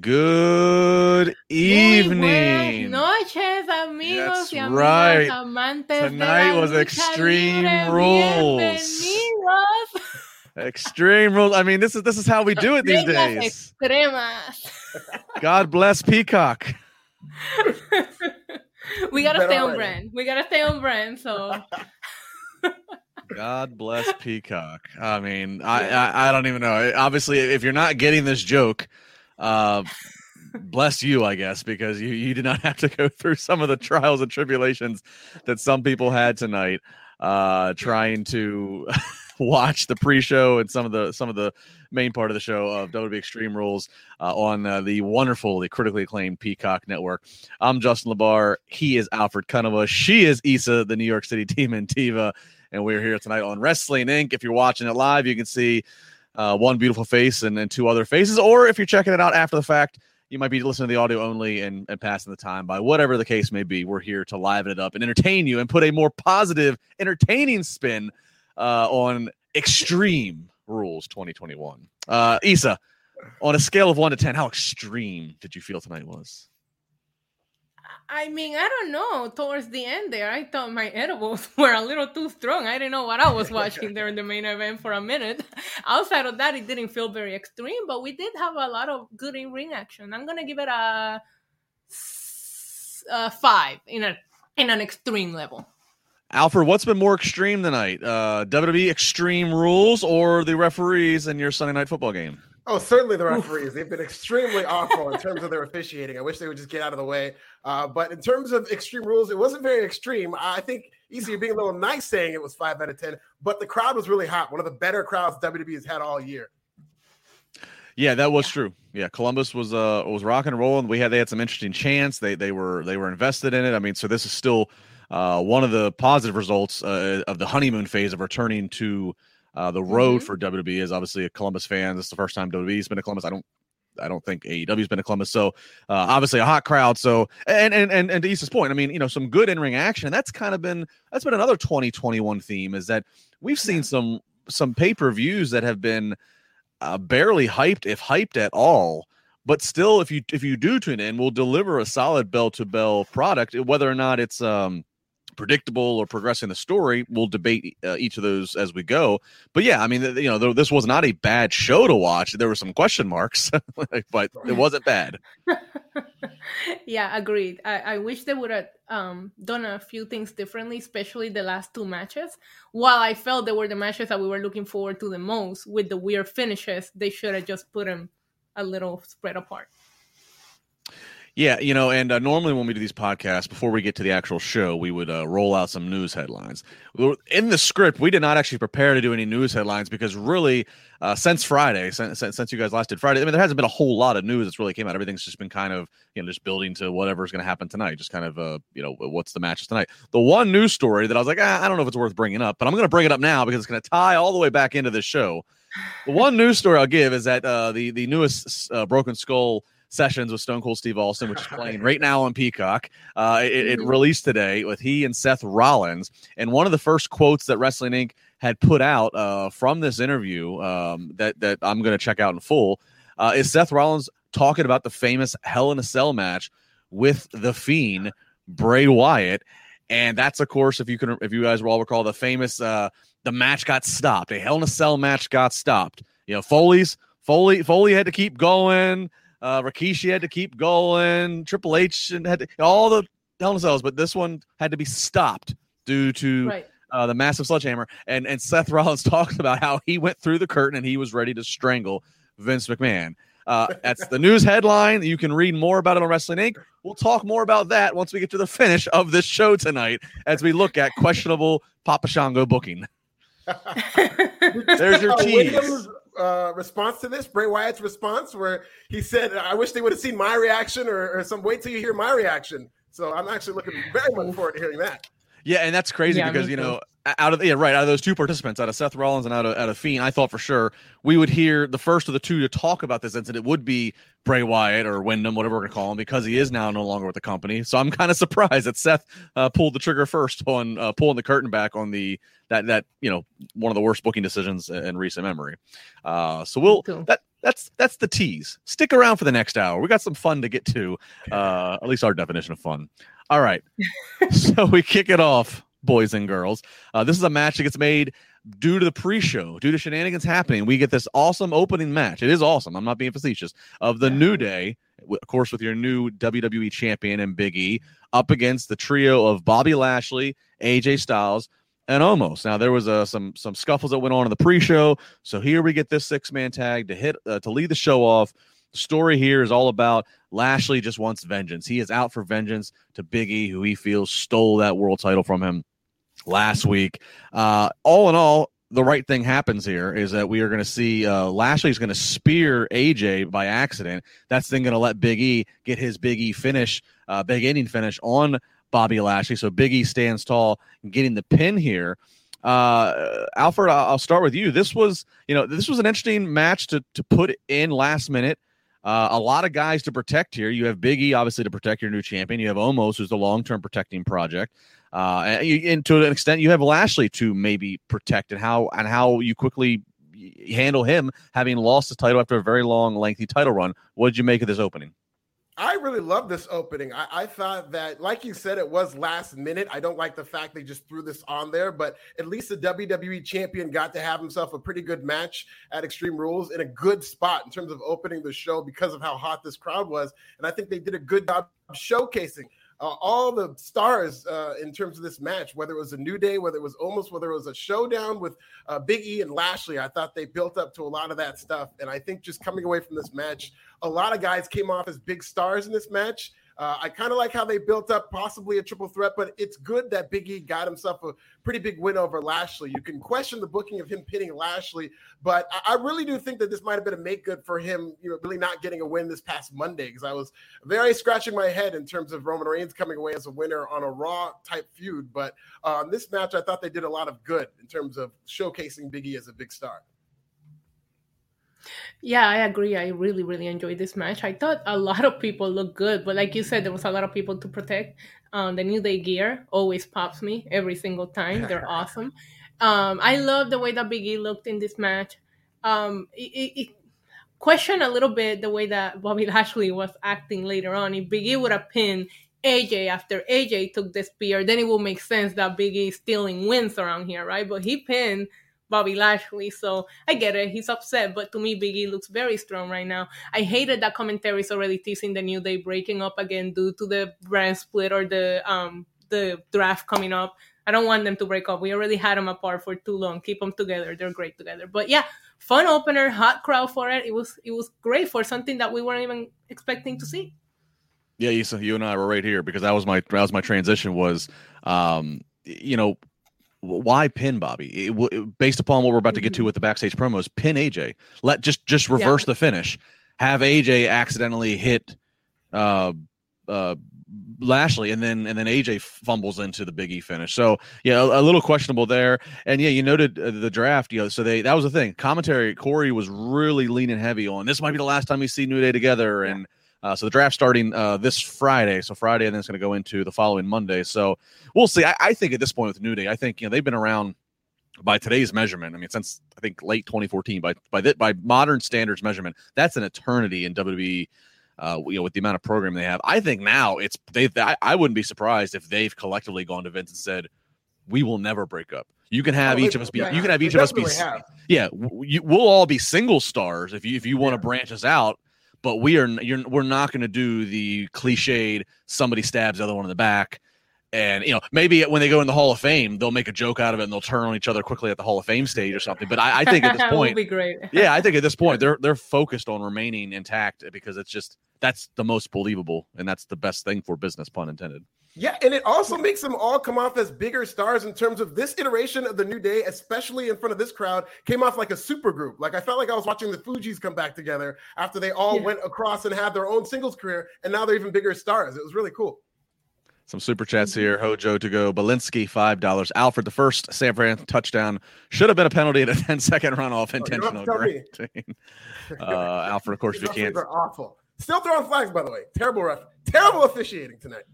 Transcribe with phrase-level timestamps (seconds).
[0.00, 2.18] Good evening.
[2.18, 5.30] Muy noches, amigos That's y amigas right.
[5.30, 7.92] amantes de Tonight la was Extreme libre.
[7.92, 9.04] Rules.
[9.04, 10.66] Bienvenidos.
[10.66, 11.54] Extreme rules.
[11.54, 13.72] I mean, this is this is how we do it these days.
[13.80, 14.66] extremas.
[15.40, 16.74] God bless Peacock.
[19.12, 19.76] we gotta Better stay on already.
[19.78, 20.10] brand.
[20.12, 21.20] We gotta stay on brand.
[21.20, 21.62] So
[23.36, 24.88] God bless Peacock.
[25.00, 26.92] I mean, I, I I don't even know.
[26.96, 28.88] Obviously, if you're not getting this joke,
[29.38, 29.82] uh,
[30.54, 33.68] bless you, I guess, because you you did not have to go through some of
[33.68, 35.02] the trials and tribulations
[35.44, 36.80] that some people had tonight,
[37.20, 38.86] uh, trying to
[39.38, 41.52] watch the pre-show and some of the some of the
[41.90, 43.88] main part of the show of WWE Extreme Rules
[44.20, 47.22] uh, on uh, the wonderful, the critically acclaimed Peacock Network.
[47.60, 48.56] I'm Justin Labar.
[48.66, 49.86] He is Alfred Konuwa.
[49.86, 52.32] She is Issa, the New York City Demon Tiva
[52.74, 54.32] and we're here tonight on Wrestling Inc.
[54.32, 55.84] If you're watching it live, you can see
[56.34, 59.34] uh, one beautiful face and, and two other faces, or if you're checking it out
[59.34, 59.98] after the fact,
[60.30, 63.16] you might be listening to the audio only and, and passing the time by whatever
[63.16, 63.84] the case may be.
[63.84, 67.62] We're here to liven it up and entertain you and put a more positive, entertaining
[67.62, 68.10] spin
[68.56, 71.86] uh, on Extreme Rules 2021.
[72.08, 72.78] Uh, Issa,
[73.40, 76.48] on a scale of one to 10, how extreme did you feel tonight was?
[78.08, 79.28] I mean, I don't know.
[79.28, 82.66] Towards the end there, I thought my edibles were a little too strong.
[82.66, 85.42] I didn't know what I was watching there in the main event for a minute.
[85.86, 89.08] Outside of that, it didn't feel very extreme, but we did have a lot of
[89.16, 90.12] good in ring action.
[90.12, 91.20] I'm gonna give it a
[93.30, 94.16] five in a
[94.56, 95.66] in an extreme level.
[96.30, 98.02] Alfred, what's been more extreme tonight?
[98.02, 102.42] Uh, WWE Extreme Rules or the referees in your Sunday night football game?
[102.66, 103.74] Oh, certainly the referees.
[103.74, 106.16] They've been extremely awful in terms of their officiating.
[106.16, 107.34] I wish they would just get out of the way.
[107.62, 110.34] Uh, but in terms of extreme rules, it wasn't very extreme.
[110.38, 113.18] I think easy you're being a little nice saying it was five out of ten,
[113.42, 114.50] but the crowd was really hot.
[114.50, 116.48] One of the better crowds WWE has had all year.
[117.96, 118.72] Yeah, that was true.
[118.92, 120.88] Yeah, Columbus was uh was rocking and rolling.
[120.88, 122.18] We had they had some interesting chants.
[122.18, 123.74] They they were they were invested in it.
[123.74, 124.70] I mean, so this is still
[125.10, 129.14] uh one of the positive results uh, of the honeymoon phase of returning to
[129.54, 130.24] uh, the road Mhm.
[130.24, 130.80] for WWE.
[130.80, 131.96] Is obviously a Columbus fan.
[131.96, 133.24] This is the first time WWE's been to Columbus.
[133.24, 133.44] I don't
[134.00, 135.30] I don't think AEW's been to Columbus.
[135.30, 135.48] So
[135.88, 136.98] uh, obviously a hot crowd.
[136.98, 139.60] So and and and and to Issa's point, I mean, you know, some good in
[139.60, 140.10] ring action.
[140.10, 143.04] That's kind of been that's been another 2021 theme is that
[143.40, 143.82] we've seen Yeah.
[143.82, 146.16] some some pay per views that have been
[146.80, 149.06] uh, barely hyped, if hyped at all.
[149.46, 152.64] But still, if you if you do tune in, we'll deliver a solid bell to
[152.64, 153.54] bell product.
[153.54, 154.84] Whether or not it's um,
[155.36, 159.20] predictable or progressing the story, we'll debate uh, each of those as we go.
[159.52, 162.32] But yeah, I mean, you know, this was not a bad show to watch.
[162.32, 165.18] There were some question marks, but it wasn't bad.
[166.86, 167.60] yeah, agreed.
[167.64, 171.74] I, I wish they would have um, done a few things differently, especially the last
[171.74, 172.36] two matches.
[172.72, 175.66] While I felt they were the matches that we were looking forward to the most
[175.66, 178.08] with the weird finishes, they should have just put them
[178.56, 179.68] a little spread apart.
[181.36, 184.04] Yeah, you know, and uh, normally when we do these podcasts, before we get to
[184.04, 186.62] the actual show, we would uh, roll out some news headlines.
[187.28, 190.64] In the script, we did not actually prepare to do any news headlines because really,
[191.00, 193.64] uh, since Friday, since, since you guys last did Friday, I mean, there hasn't been
[193.64, 194.94] a whole lot of news that's really came out.
[194.94, 197.98] Everything's just been kind of, you know, just building to whatever's going to happen tonight.
[197.98, 199.88] Just kind of, uh, you know, what's the matches tonight.
[200.12, 202.14] The one news story that I was like, ah, I don't know if it's worth
[202.14, 204.14] bringing up, but I'm going to bring it up now because it's going to tie
[204.14, 205.44] all the way back into this show.
[206.06, 209.64] The one news story I'll give is that uh, the the newest uh, Broken Skull
[209.94, 212.90] sessions with Stone Cold Steve Austin, which is playing right now on Peacock.
[213.16, 217.10] Uh, it, it released today with he and Seth Rollins, and one of the first
[217.10, 218.12] quotes that Wrestling Inc.
[218.38, 222.34] had put out uh, from this interview um, that that I'm going to check out
[222.34, 222.80] in full
[223.18, 226.50] uh, is Seth Rollins talking about the famous Hell in a Cell match
[226.90, 228.12] with the Fiend
[228.48, 229.42] Bray Wyatt.
[229.90, 232.60] And that's of course, if you can, if you guys will all recall, the famous
[232.60, 232.88] uh,
[233.24, 234.32] the match got stopped.
[234.32, 236.02] A Hell in a Cell match got stopped.
[236.26, 239.10] You know, Foley's Foley Foley had to keep going.
[239.44, 241.44] Uh, Rikishi had to keep going.
[241.44, 243.02] Triple H and had to, all the
[243.40, 245.54] Hell in a Cells, but this one had to be stopped
[245.84, 246.66] due to Right.
[246.92, 247.86] uh, the massive sledgehammer.
[248.06, 251.12] And and Seth Rollins talked about how he went through the curtain and he was
[251.12, 252.02] ready to strangle
[252.38, 253.14] Vince McMahon.
[253.46, 255.02] Uh, that's the news headline.
[255.02, 256.56] You can read more about it on Wrestling Inc.
[256.82, 260.00] We'll talk more about that once we get to the finish of this show tonight
[260.26, 262.86] as we look at questionable Papa Shango booking.
[264.78, 265.52] There's your Uh, tease.
[265.52, 265.88] Williams,
[266.18, 270.00] uh, response to this, Bray Wyatt's response, where he said, "I wish they would have
[270.00, 273.54] seen my reaction, or, or some wait till you hear my reaction." So I'm actually
[273.54, 275.06] looking very much forward to hearing that.
[275.44, 276.80] Yeah, and that's crazy yeah, because you know
[277.18, 279.44] out of yeah right out of those two participants out of Seth Rollins and out
[279.44, 282.18] of out of Fiend, I thought for sure we would hear the first of the
[282.18, 283.92] two to talk about this incident would be
[284.24, 287.04] Bray Wyatt or Windham, whatever we're gonna call him, because he is now no longer
[287.06, 287.62] with the company.
[287.62, 289.04] So I'm kind of surprised that Seth
[289.36, 292.18] uh, pulled the trigger first on uh, pulling the curtain back on the
[292.48, 293.24] that that you know
[293.54, 295.56] one of the worst booking decisions in recent memory.
[296.04, 298.58] Uh, so we'll that that's that's the tease.
[298.64, 299.80] Stick around for the next hour.
[299.80, 300.98] We got some fun to get to.
[301.32, 302.88] Uh, at least our definition of fun.
[303.30, 303.62] All right.
[304.30, 306.62] so we kick it off, boys and girls.
[306.92, 308.12] Uh, this is a match that gets made
[308.58, 310.66] due to the pre-show, due to shenanigans happening.
[310.66, 312.22] We get this awesome opening match.
[312.22, 312.76] It is awesome.
[312.76, 313.52] I'm not being facetious.
[313.80, 314.76] Of the New Day,
[315.10, 317.80] of course, with your new WWE champion and Big E
[318.12, 321.48] up against the trio of Bobby Lashley, AJ Styles,
[321.88, 322.44] and Omos.
[322.44, 325.62] Now there was uh, some some scuffles that went on in the pre-show, so here
[325.62, 328.32] we get this six-man tag to hit uh, to lead the show off.
[328.72, 331.66] The story here is all about Lashley just wants vengeance.
[331.66, 335.42] He is out for vengeance to Biggie, who he feels stole that world title from
[335.42, 335.64] him
[336.26, 337.00] last week.
[337.32, 340.64] Uh, all in all, the right thing happens here is that we are going to
[340.64, 344.02] see uh, Lashley's going to spear AJ by accident.
[344.28, 347.68] That's then going to let Big E get his Big E finish, uh, Big Ending
[347.68, 348.40] finish on
[348.74, 349.36] Bobby Lashley.
[349.36, 350.58] So Big E stands tall,
[350.90, 351.96] getting the pin here.
[352.42, 354.50] Uh, Alfred, I'll start with you.
[354.50, 358.36] This was, you know, this was an interesting match to to put in last minute.
[358.82, 360.50] Uh, a lot of guys to protect here.
[360.50, 362.40] You have Biggie, obviously, to protect your new champion.
[362.40, 364.56] You have Omos, who's the long term protecting project.
[364.92, 368.68] Uh, and, you, and, to an extent, you have Lashley to maybe protect and how
[368.76, 369.82] and how you quickly
[370.50, 373.72] handle him having lost the title after a very long, lengthy title run.
[373.94, 374.94] What did you make of this opening?
[375.56, 376.92] I really love this opening.
[376.92, 379.68] I, I, thought that, like you said, it was last minute.
[379.70, 382.56] I don't like the fact they just threw this on there, but at least the
[382.56, 386.64] WWE champion got to have himself a pretty good match at Extreme Rules in a
[386.64, 390.12] good spot in terms of opening the show because of how hot this crowd was.
[390.38, 392.46] And I think they did a good job showcasing
[392.80, 396.18] uh, all the stars uh, in terms of this match, whether it was a New
[396.18, 398.36] Day, whether it was Omos, whether it was a showdown with
[398.66, 399.78] uh, Big E and Lashley.
[399.78, 401.70] I thought they built up to a lot of that stuff.
[401.80, 404.88] And I think just coming away from this match, a lot of guys came off
[404.88, 406.32] as big stars in this match.
[406.56, 409.56] Uh, I kind of like how they built up possibly a triple threat, but it's
[409.56, 411.12] good that Big E got himself a
[411.42, 412.70] pretty big win over Lashley.
[412.74, 414.90] You can question the booking of him pinning Lashley,
[415.22, 417.58] but I, I really do think that this might have been a make good for
[417.58, 420.30] him, you know, really not getting a win this past Monday because I was
[420.64, 423.82] very scratching my head in terms of Roman Reigns coming away as a winner on
[423.82, 425.12] a Raw type feud.
[425.12, 425.34] But
[425.64, 428.90] uh, this match, I thought they did a lot of good in terms of showcasing
[428.90, 429.82] Big E as a big star.
[432.00, 432.76] Yeah, I agree.
[432.76, 434.24] I really, really enjoyed this match.
[434.24, 436.90] I thought a lot of people looked good, but like you said, there was a
[436.90, 437.98] lot of people to protect.
[438.32, 441.42] Um, the New Day gear always pops me every single time.
[441.48, 442.12] They're awesome.
[442.60, 445.16] Um, I love the way that Big E looked in this match.
[445.62, 446.68] Um, it, it,
[447.38, 450.94] question a little bit the way that Bobby Lashley was acting later on.
[450.94, 452.08] If Big E would have pinned
[452.42, 456.46] AJ after AJ took the spear, then it would make sense that Big E stealing
[456.46, 457.48] wins around here, right?
[457.48, 458.28] But he pinned
[458.74, 459.50] Bobby Lashley.
[459.50, 460.50] So I get it.
[460.50, 463.06] He's upset, but to me, Biggie looks very strong right now.
[463.32, 466.86] I hated that commentary is already teasing the New Day breaking up again due to
[466.86, 470.34] the brand split or the um the draft coming up.
[470.66, 471.60] I don't want them to break up.
[471.60, 473.20] We already had them apart for too long.
[473.20, 473.94] Keep them together.
[473.94, 474.66] They're great together.
[474.66, 475.04] But yeah,
[475.38, 477.06] fun opener, hot crowd for it.
[477.06, 480.34] It was it was great for something that we weren't even expecting to see.
[481.18, 483.40] Yeah, Issa, you and I were right here because that was my that was my
[483.40, 484.28] transition was
[484.64, 485.94] um you know
[486.66, 487.86] why pin Bobby?
[487.86, 489.46] It, it, based upon what we're about to get to mm-hmm.
[489.46, 490.94] with the backstage promos, pin AJ.
[491.22, 492.26] Let just just reverse yeah.
[492.26, 492.78] the finish.
[493.18, 494.96] Have AJ accidentally hit
[495.52, 495.92] uh,
[496.48, 496.74] uh,
[497.40, 500.34] Lashley, and then and then AJ fumbles into the Big E finish.
[500.34, 502.18] So yeah, a, a little questionable there.
[502.46, 503.92] And yeah, you noted uh, the draft.
[503.92, 504.94] You know, so they that was the thing.
[504.94, 507.60] Commentary Corey was really leaning heavy on this.
[507.60, 509.46] Might be the last time we see New Day together, and.
[509.84, 511.82] Uh, so the draft starting uh, this Friday.
[511.82, 513.82] So Friday, and then it's going to go into the following Monday.
[513.82, 514.18] So
[514.54, 514.82] we'll see.
[514.82, 516.72] I, I, think at this point with New Day, I think you know they've been
[516.72, 517.14] around
[517.82, 518.74] by today's measurement.
[518.74, 522.78] I mean, since I think late 2014, by by the, by modern standards measurement, that's
[522.78, 524.08] an eternity in WWE.
[524.58, 527.28] Uh, you know, with the amount of program they have, I think now it's they.
[527.36, 530.28] I, I wouldn't be surprised if they've collectively gone to Vince and said,
[530.88, 531.86] "We will never break up.
[532.08, 533.00] You can have oh, each of us be.
[533.00, 533.82] Yeah, you can have each of us be.
[533.82, 534.24] Have.
[534.48, 534.68] Yeah,
[535.02, 538.18] you, we'll all be single stars if you if you want to branch us out
[538.64, 542.74] but we are you're, we're not going to do the cliched somebody stabs the other
[542.74, 543.40] one in the back.
[543.92, 546.32] And you know maybe when they go in the hall of fame they'll make a
[546.32, 548.26] joke out of it and they'll turn on each other quickly at the hall of
[548.26, 549.06] fame stage or something.
[549.06, 550.56] But i, I think at this point be great.
[550.72, 554.36] Yeah i think at this point they're they're focused on remaining intact because it's just
[554.58, 557.84] that's the most believable and that's the best thing for business pun intended
[558.16, 561.34] Yeah, and it also makes them all come off as bigger stars in terms of
[561.34, 564.70] this iteration of the New Day, especially in front of this crowd, came off like
[564.70, 565.40] a super group.
[565.40, 568.36] Like I felt like I was watching the Fugees come back together after they all
[568.36, 568.42] yeah.
[568.42, 571.56] went across and had their own singles career, and now they're even bigger stars.
[571.56, 572.20] It was really cool.
[573.06, 573.80] Some super chats mm-hmm.
[573.80, 573.98] here.
[573.98, 574.72] Hojo to go.
[574.72, 575.90] Belinsky, $5.
[575.94, 577.78] Alfred, the first San Fran touchdown
[578.08, 580.44] should have been a penalty at a 10 second runoff oh, intentional.
[580.48, 583.34] Oh, uh, Alfred, of course, you can't.
[583.34, 583.98] They're awful.
[584.18, 585.22] Still throwing flags, by the way.
[585.36, 585.80] Terrible ref.
[586.06, 587.24] Terrible officiating tonight.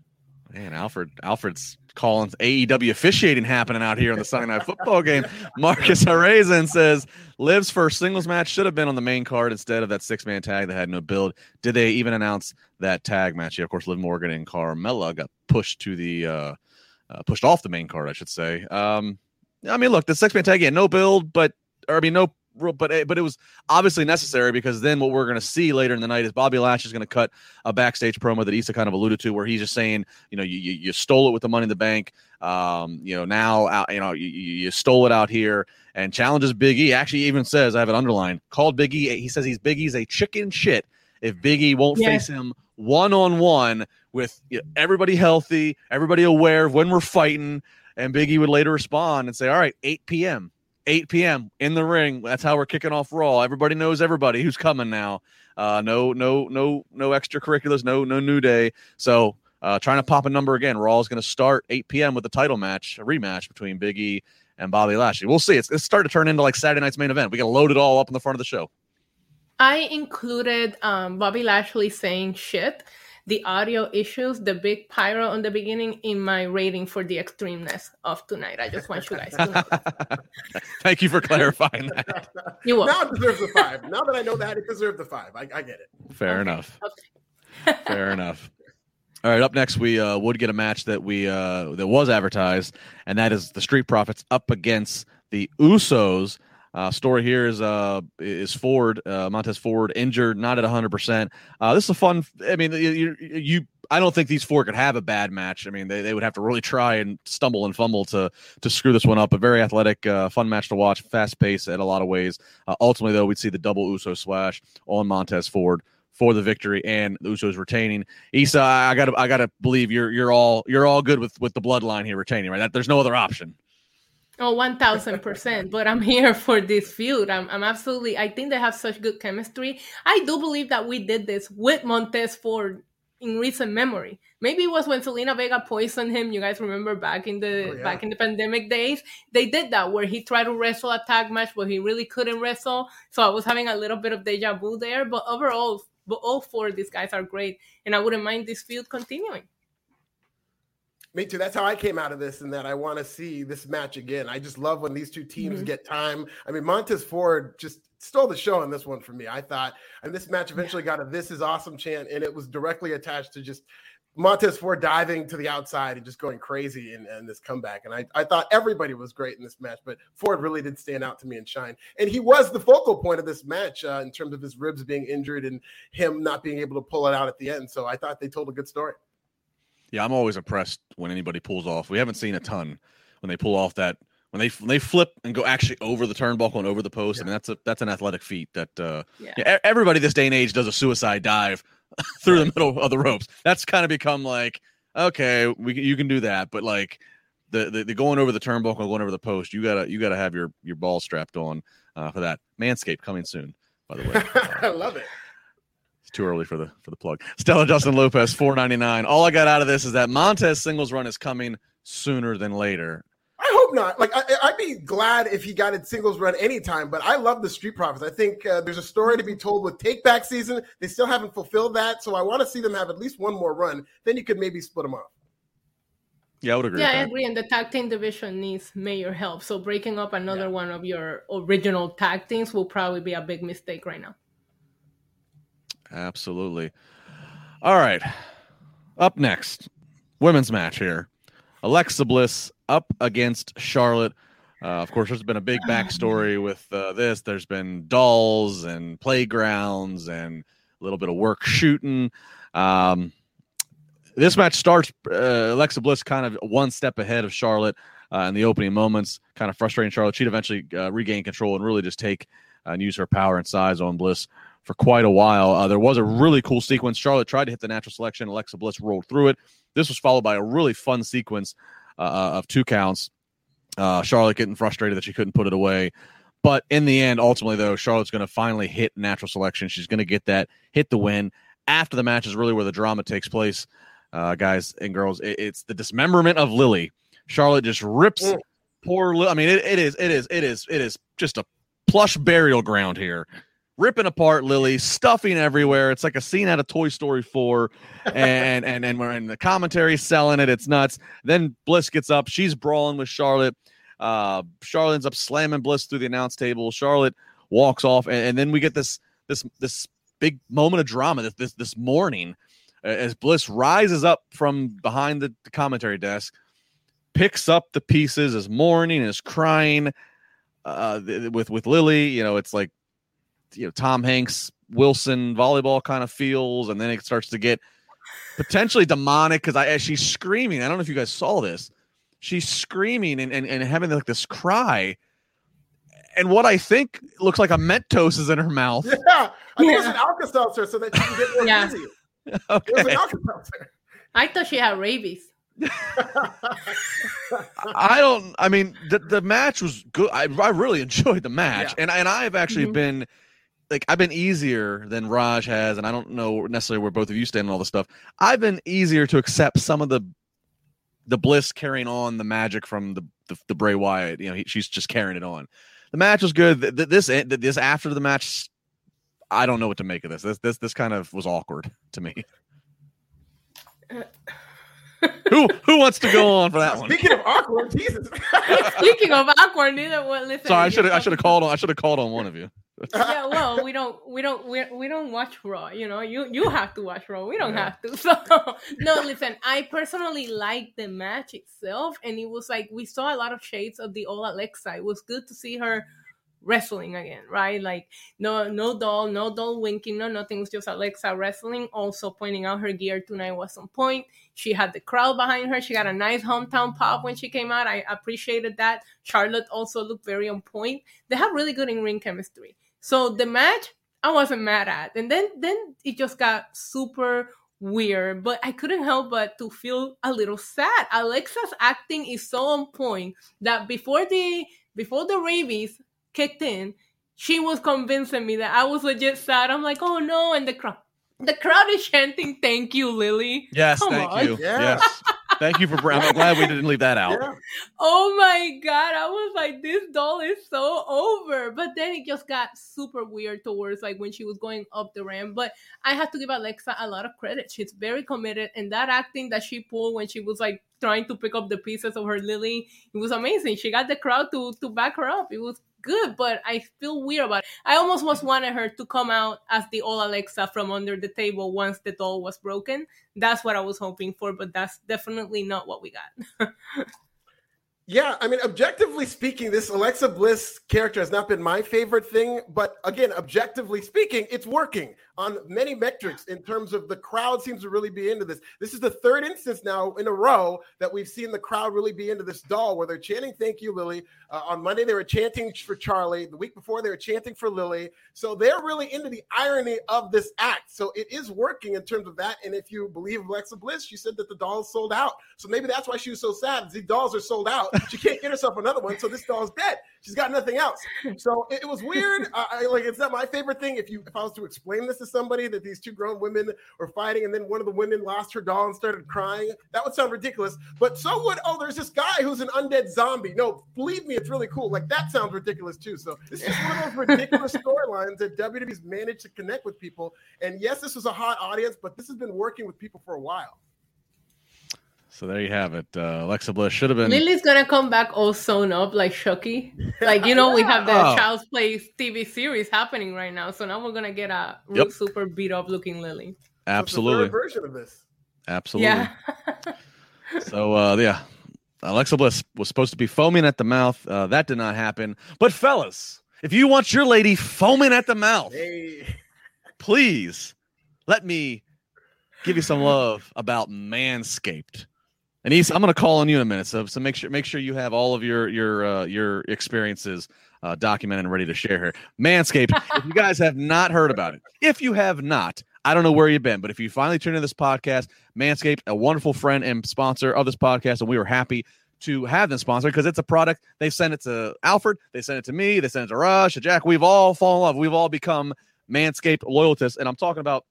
[0.52, 5.24] Man, Alfred, Alfred's calling AEW officiating happening out here on the Sunday Night Football game.
[5.58, 7.06] Marcus Harazen says
[7.38, 10.26] Liv's first singles match should have been on the main card instead of that six
[10.26, 11.34] man tag that had no build.
[11.62, 13.58] Did they even announce that tag match?
[13.58, 16.54] Yeah, of course, Liv Morgan and Carmella got pushed to the uh,
[17.10, 18.64] uh, pushed off the main card, I should say.
[18.70, 19.18] Um,
[19.68, 21.52] I mean, look, the six man tag, yeah, no build, but
[21.88, 23.38] or I mean, no but eh, but it was
[23.68, 26.58] obviously necessary because then what we're going to see later in the night is Bobby
[26.58, 27.30] Lash is going to cut
[27.64, 30.42] a backstage promo that Issa kind of alluded to, where he's just saying, you know,
[30.42, 33.68] you you, you stole it with the Money in the Bank, um, you know, now
[33.68, 36.92] out, you know, you, you stole it out here, and challenges Big E.
[36.92, 38.40] Actually, even says I have it underlined.
[38.50, 39.18] Called Big E.
[39.20, 40.86] He says he's Big E's a chicken shit
[41.20, 42.08] if Big E won't yeah.
[42.08, 47.00] face him one on one with you know, everybody healthy, everybody aware of when we're
[47.00, 47.62] fighting.
[47.96, 50.50] And Big E would later respond and say, "All right, 8 p.m.
[50.86, 51.50] 8 p.m.
[51.60, 52.22] in the ring.
[52.22, 53.40] That's how we're kicking off Raw.
[53.40, 55.22] Everybody knows everybody who's coming now.
[55.56, 57.84] Uh, no, no, no, no extracurriculars.
[57.84, 58.72] No, no new day.
[58.96, 60.78] So uh, trying to pop a number again.
[60.78, 62.14] Raw is going to start 8 p.m.
[62.14, 64.22] with the title match, a rematch between Big E
[64.58, 65.26] and Bobby Lashley.
[65.26, 65.56] We'll see.
[65.56, 67.32] It's, it's starting to turn into like Saturday night's main event.
[67.32, 68.70] We got to load it all up in the front of the show.
[69.58, 72.82] I included um, Bobby Lashley saying shit
[73.26, 77.90] the audio issues, the big pyro on the beginning in my rating for the extremeness
[78.04, 78.60] of tonight.
[78.60, 80.16] I just want you guys to know.
[80.82, 82.28] Thank you for clarifying that.
[82.64, 82.86] You will.
[82.86, 83.82] Now it deserves a five.
[83.88, 85.34] Now that I know that, it deserves a five.
[85.34, 85.88] I, I get it.
[86.12, 86.50] Fair okay.
[86.50, 86.78] enough.
[86.84, 87.78] Okay.
[87.86, 88.50] Fair enough.
[89.22, 92.08] All right, up next we uh, would get a match that we uh, that was
[92.08, 92.74] advertised,
[93.04, 96.38] and that is the Street Profits up against the Usos.
[96.72, 100.86] Uh, story here is uh is Ford uh, Montez Ford injured, not at 100.
[100.86, 102.24] Uh, percent This is a fun.
[102.48, 105.66] I mean, you, you I don't think these four could have a bad match.
[105.66, 108.70] I mean, they, they would have to really try and stumble and fumble to to
[108.70, 109.32] screw this one up.
[109.32, 112.38] A very athletic, uh, fun match to watch, fast pace in a lot of ways.
[112.68, 116.84] Uh, ultimately, though, we'd see the double Uso slash on Montez Ford for the victory
[116.84, 118.04] and the Usos retaining.
[118.32, 121.60] Issa, I gotta I gotta believe you're you're all you're all good with with the
[121.60, 122.58] bloodline here retaining, right?
[122.58, 123.54] That, there's no other option.
[124.42, 125.70] Oh, 1000%.
[125.70, 127.28] but I'm here for this feud.
[127.28, 129.80] I'm, I'm absolutely, I think they have such good chemistry.
[130.06, 132.82] I do believe that we did this with Montez Ford
[133.20, 134.18] in recent memory.
[134.40, 136.32] Maybe it was when Zelina Vega poisoned him.
[136.32, 137.82] You guys remember back in the oh, yeah.
[137.82, 141.30] back in the pandemic days, they did that where he tried to wrestle a tag
[141.30, 142.88] match, but he really couldn't wrestle.
[143.10, 145.04] So I was having a little bit of deja vu there.
[145.04, 148.62] But overall, but all four of these guys are great, and I wouldn't mind this
[148.62, 149.42] feud continuing.
[151.12, 151.38] Me too.
[151.38, 153.96] That's how I came out of this, and that I want to see this match
[153.96, 154.28] again.
[154.28, 155.64] I just love when these two teams mm-hmm.
[155.64, 156.26] get time.
[156.46, 159.26] I mean, Montez Ford just stole the show on this one for me.
[159.26, 159.74] I thought,
[160.04, 163.32] and this match eventually got a "This is awesome" chant, and it was directly attached
[163.32, 163.64] to just
[164.16, 167.82] Montez Ford diving to the outside and just going crazy in, in, this comeback.
[167.84, 171.04] And I, I thought everybody was great in this match, but Ford really did stand
[171.04, 171.76] out to me and shine.
[171.98, 174.82] And he was the focal point of this match uh, in terms of his ribs
[174.82, 175.60] being injured and
[175.92, 177.70] him not being able to pull it out at the end.
[177.70, 178.94] So I thought they told a good story.
[179.90, 181.90] Yeah, I'm always impressed when anybody pulls off.
[181.90, 182.78] We haven't seen a ton
[183.20, 183.96] when they pull off that
[184.30, 187.18] when they when they flip and go actually over the turnbuckle and over the post.
[187.18, 187.22] Yeah.
[187.22, 189.32] I mean, that's a that's an athletic feat that uh, yeah.
[189.36, 189.58] yeah.
[189.64, 191.62] everybody this day and age does a suicide dive
[192.22, 192.54] through right.
[192.54, 193.26] the middle of the ropes.
[193.44, 194.60] That's kind of become like
[194.96, 197.00] okay, we you can do that, but like
[197.50, 200.16] the, the, the going over the turnbuckle, going over the post, you gotta you gotta
[200.16, 201.62] have your your ball strapped on
[201.96, 202.40] uh, for that.
[202.60, 203.54] Manscaped coming soon,
[203.88, 204.22] by the way.
[204.68, 205.06] I love it.
[206.10, 207.22] It's too early for the for the plug.
[207.38, 209.04] Stella Justin Lopez, four ninety nine.
[209.04, 212.50] All I got out of this is that Montez singles run is coming sooner than
[212.50, 213.04] later.
[213.38, 214.00] I hope not.
[214.00, 216.90] Like I, would be glad if he got a singles run anytime.
[216.90, 218.02] But I love the Street Profits.
[218.02, 220.62] I think uh, there's a story to be told with Take Back season.
[220.80, 223.34] They still haven't fulfilled that, so I want to see them have at least one
[223.34, 223.86] more run.
[224.02, 225.12] Then you could maybe split them up.
[226.40, 226.80] Yeah, I would agree.
[226.80, 227.24] Yeah, I agree.
[227.24, 229.44] And the tag team division needs major help.
[229.44, 230.48] So breaking up another yeah.
[230.48, 234.16] one of your original tag teams will probably be a big mistake right now.
[235.92, 236.70] Absolutely.
[237.62, 238.02] All right.
[238.98, 239.68] Up next,
[240.20, 241.08] women's match here.
[241.62, 244.12] Alexa Bliss up against Charlotte.
[244.62, 247.22] Uh, of course, there's been a big backstory with uh, this.
[247.22, 250.44] There's been dolls and playgrounds and
[250.80, 252.10] a little bit of work shooting.
[252.54, 253.12] Um,
[254.16, 257.76] this match starts uh, Alexa Bliss kind of one step ahead of Charlotte
[258.12, 260.14] uh, in the opening moments, kind of frustrating Charlotte.
[260.14, 262.26] She'd eventually uh, regain control and really just take
[262.66, 264.26] uh, and use her power and size on Bliss
[264.64, 265.50] for quite a while.
[265.52, 266.98] Uh, there was a really cool sequence.
[266.98, 268.28] Charlotte tried to hit the natural selection.
[268.28, 269.38] Alexa Bliss rolled through it.
[269.74, 271.54] This was followed by a really fun sequence
[271.98, 273.10] uh, uh of two counts.
[273.76, 275.90] Uh, Charlotte getting frustrated that she couldn't put it away.
[276.42, 279.68] But in the end, ultimately, though, Charlotte's going to finally hit natural selection.
[279.68, 281.32] She's going to get that, hit the win.
[281.66, 283.66] After the match is really where the drama takes place,
[284.12, 285.20] uh, guys and girls.
[285.20, 286.90] It, it's the dismemberment of Lily.
[287.28, 288.38] Charlotte just rips mm.
[288.84, 289.14] poor.
[289.14, 291.44] Li- I mean, it, it is, it is, it is, it is just a
[291.86, 293.26] plush burial ground here.
[293.80, 295.90] Ripping apart Lily, stuffing everywhere.
[295.90, 297.70] It's like a scene out of Toy Story 4.
[298.14, 300.50] And and and we're in the commentary selling it.
[300.50, 300.98] It's nuts.
[301.24, 302.28] Then Bliss gets up.
[302.28, 303.56] She's brawling with Charlotte.
[303.98, 306.70] Uh, Charlotte ends up slamming Bliss through the announce table.
[306.70, 307.14] Charlotte
[307.48, 309.86] walks off, and, and then we get this this this
[310.18, 312.36] big moment of drama this this, this morning
[312.84, 316.34] as Bliss rises up from behind the, the commentary desk,
[317.14, 319.92] picks up the pieces, is mourning, is crying
[320.64, 321.00] uh,
[321.32, 322.08] with with Lily.
[322.08, 322.70] You know, it's like
[323.54, 327.60] you know Tom Hanks Wilson volleyball kind of feels, and then it starts to get
[328.36, 330.62] potentially demonic because I as she's screaming.
[330.62, 331.70] I don't know if you guys saw this
[332.20, 334.96] she's screaming and, and, and having like this cry
[336.16, 338.86] and what I think looks like a Mentos is in her mouth.
[339.08, 339.78] Yeah, I think yeah.
[339.78, 341.66] it's an Alka-Seltzer so that she can get more yeah.
[341.66, 341.84] busy.
[342.50, 342.72] Okay.
[342.76, 343.72] It was an Alka-Seltzer.
[344.14, 345.22] I thought she had rabies.
[347.74, 348.34] I don't.
[348.38, 350.08] I mean, the the match was good.
[350.10, 351.82] I, I really enjoyed the match, yeah.
[351.82, 352.72] and and I've actually mm-hmm.
[352.72, 353.06] been
[353.70, 357.16] like I've been easier than Raj has, and I don't know necessarily where both of
[357.16, 357.86] you stand on all this stuff.
[358.18, 360.00] I've been easier to accept some of the
[361.06, 364.20] the Bliss carrying on the magic from the the, the Bray Wyatt.
[364.20, 365.46] You know, he, she's just carrying it on.
[365.92, 366.60] The match was good.
[366.60, 368.48] This eh, this after the match,
[369.30, 370.22] I don't know what to make of this.
[370.22, 372.14] This this this kind of was awkward to me.
[375.30, 376.90] who who wants to go on for that one?
[376.90, 378.08] Speaking of awkward, Jesus.
[378.78, 380.28] Speaking of awkward, neither one.
[380.28, 380.46] Listen.
[380.46, 382.36] Sorry, I should I should have called on I should have called on one of
[382.36, 382.50] you.
[382.94, 385.68] Yeah, well, we don't, we don't, we, we don't watch Raw.
[385.68, 387.26] You know, you you have to watch Raw.
[387.26, 387.64] We don't yeah.
[387.64, 387.96] have to.
[387.96, 389.36] So no, listen.
[389.42, 393.42] I personally like the match itself, and it was like we saw a lot of
[393.42, 394.76] shades of the old Alexa.
[394.76, 395.86] It was good to see her
[396.42, 397.62] wrestling again, right?
[397.62, 400.38] Like no no doll, no doll winking, no nothing.
[400.38, 401.68] It was just Alexa wrestling.
[401.72, 404.06] Also pointing out her gear tonight was on point.
[404.34, 405.60] She had the crowd behind her.
[405.60, 407.66] She got a nice hometown pop when she came out.
[407.66, 408.84] I appreciated that.
[409.02, 410.82] Charlotte also looked very on point.
[411.08, 412.56] They have really good in ring chemistry.
[412.80, 414.96] So the match, I wasn't mad at.
[414.96, 419.96] And then then it just got super weird, but I couldn't help but to feel
[420.02, 420.86] a little sad.
[420.92, 425.80] Alexa's acting is so on point that before the before the rabies
[426.14, 426.74] kicked in,
[427.16, 429.50] she was convincing me that I was legit sad.
[429.50, 430.78] I'm like, oh no, and the crowd
[431.20, 433.48] the crowd is chanting thank you, Lily.
[433.52, 434.24] Yes, Come thank on.
[434.24, 434.38] you.
[434.40, 434.60] Yeah.
[434.60, 435.02] Yes.
[435.40, 435.90] Thank you for.
[435.90, 437.18] I'm glad we didn't leave that out.
[437.18, 437.32] Yeah.
[437.78, 438.94] Oh my god!
[438.94, 441.50] I was like, this doll is so over.
[441.50, 445.02] But then it just got super weird towards like when she was going up the
[445.02, 445.34] ramp.
[445.34, 447.50] But I have to give Alexa a lot of credit.
[447.50, 451.16] She's very committed, and that acting that she pulled when she was like trying to
[451.16, 453.56] pick up the pieces of her Lily, it was amazing.
[453.56, 455.28] She got the crowd to to back her up.
[455.32, 457.44] It was good, but I feel weird about it.
[457.64, 461.08] I almost was wanted her to come out as the old Alexa from under the
[461.08, 462.86] table once the doll was broken.
[463.16, 466.52] That's what I was hoping for, but that's definitely not what we got.
[467.92, 472.40] Yeah, I mean, objectively speaking, this Alexa Bliss character has not been my favorite thing,
[472.48, 477.60] but again, objectively speaking, it's working on many metrics in terms of the crowd seems
[477.60, 478.40] to really be into this.
[478.58, 481.92] This is the third instance now in a row that we've seen the crowd really
[481.92, 485.04] be into this doll where they're chanting "Thank you, Lily." Uh, on Monday they were
[485.04, 486.24] chanting for Charlie.
[486.24, 487.90] The week before they were chanting for Lily.
[488.14, 490.70] So they're really into the irony of this act.
[490.70, 492.36] So it is working in terms of that.
[492.42, 495.12] And if you believe Alexa Bliss, she said that the doll sold out.
[495.36, 496.70] So maybe that's why she was so sad.
[496.70, 497.68] The dolls are sold out.
[497.90, 499.78] She can't get herself another one, so this doll's dead.
[500.02, 500.80] She's got nothing else.
[501.16, 502.28] So it, it was weird.
[502.32, 503.76] I, like it's not my favorite thing.
[503.76, 506.50] If you if I was to explain this to somebody that these two grown women
[506.78, 509.84] were fighting, and then one of the women lost her doll and started crying, that
[509.84, 510.56] would sound ridiculous.
[510.78, 513.34] But so would oh, there's this guy who's an undead zombie.
[513.34, 514.70] No, believe me, it's really cool.
[514.70, 515.96] Like that sounds ridiculous too.
[515.96, 520.14] So this is one of those ridiculous storylines that WWE's managed to connect with people.
[520.40, 523.14] And yes, this was a hot audience, but this has been working with people for
[523.14, 523.58] a while.
[525.12, 525.86] So there you have it.
[525.96, 527.10] Uh, Alexa Bliss should have been.
[527.10, 529.74] Lily's gonna come back all sewn up like Chucky.
[530.00, 530.54] Like you know, yeah.
[530.54, 531.16] we have the oh.
[531.16, 533.50] Child's Play TV series happening right now.
[533.50, 534.92] So now we're gonna get a yep.
[534.92, 536.36] super beat up looking Lily.
[536.66, 537.28] Absolutely.
[537.28, 538.04] version of this.
[538.46, 538.86] Absolutely.
[538.86, 539.10] Yeah.
[540.42, 541.22] so uh, yeah,
[541.82, 544.06] Alexa Bliss was supposed to be foaming at the mouth.
[544.06, 545.16] Uh, that did not happen.
[545.38, 549.06] But fellas, if you want your lady foaming at the mouth, hey.
[549.78, 550.54] please
[551.06, 551.64] let me
[552.44, 554.86] give you some love about Manscaped.
[555.44, 556.66] And he's, I'm going to call on you in a minute.
[556.66, 560.28] So, so make sure make sure you have all of your your uh, your experiences
[560.62, 561.94] uh, documented and ready to share here.
[562.20, 562.70] Manscaped.
[562.96, 566.12] if you guys have not heard about it, if you have not, I don't know
[566.12, 569.64] where you've been, but if you finally tuned in this podcast, Manscaped, a wonderful friend
[569.64, 571.64] and sponsor of this podcast, and we were happy
[572.00, 573.64] to have them sponsor because it's a product.
[573.78, 576.54] They sent it to Alfred, they sent it to me, they sent it to Rush,
[576.54, 576.84] to Jack.
[576.84, 577.76] We've all fallen in love.
[577.76, 578.54] We've all become
[578.90, 580.64] Manscaped loyalists, and I'm talking about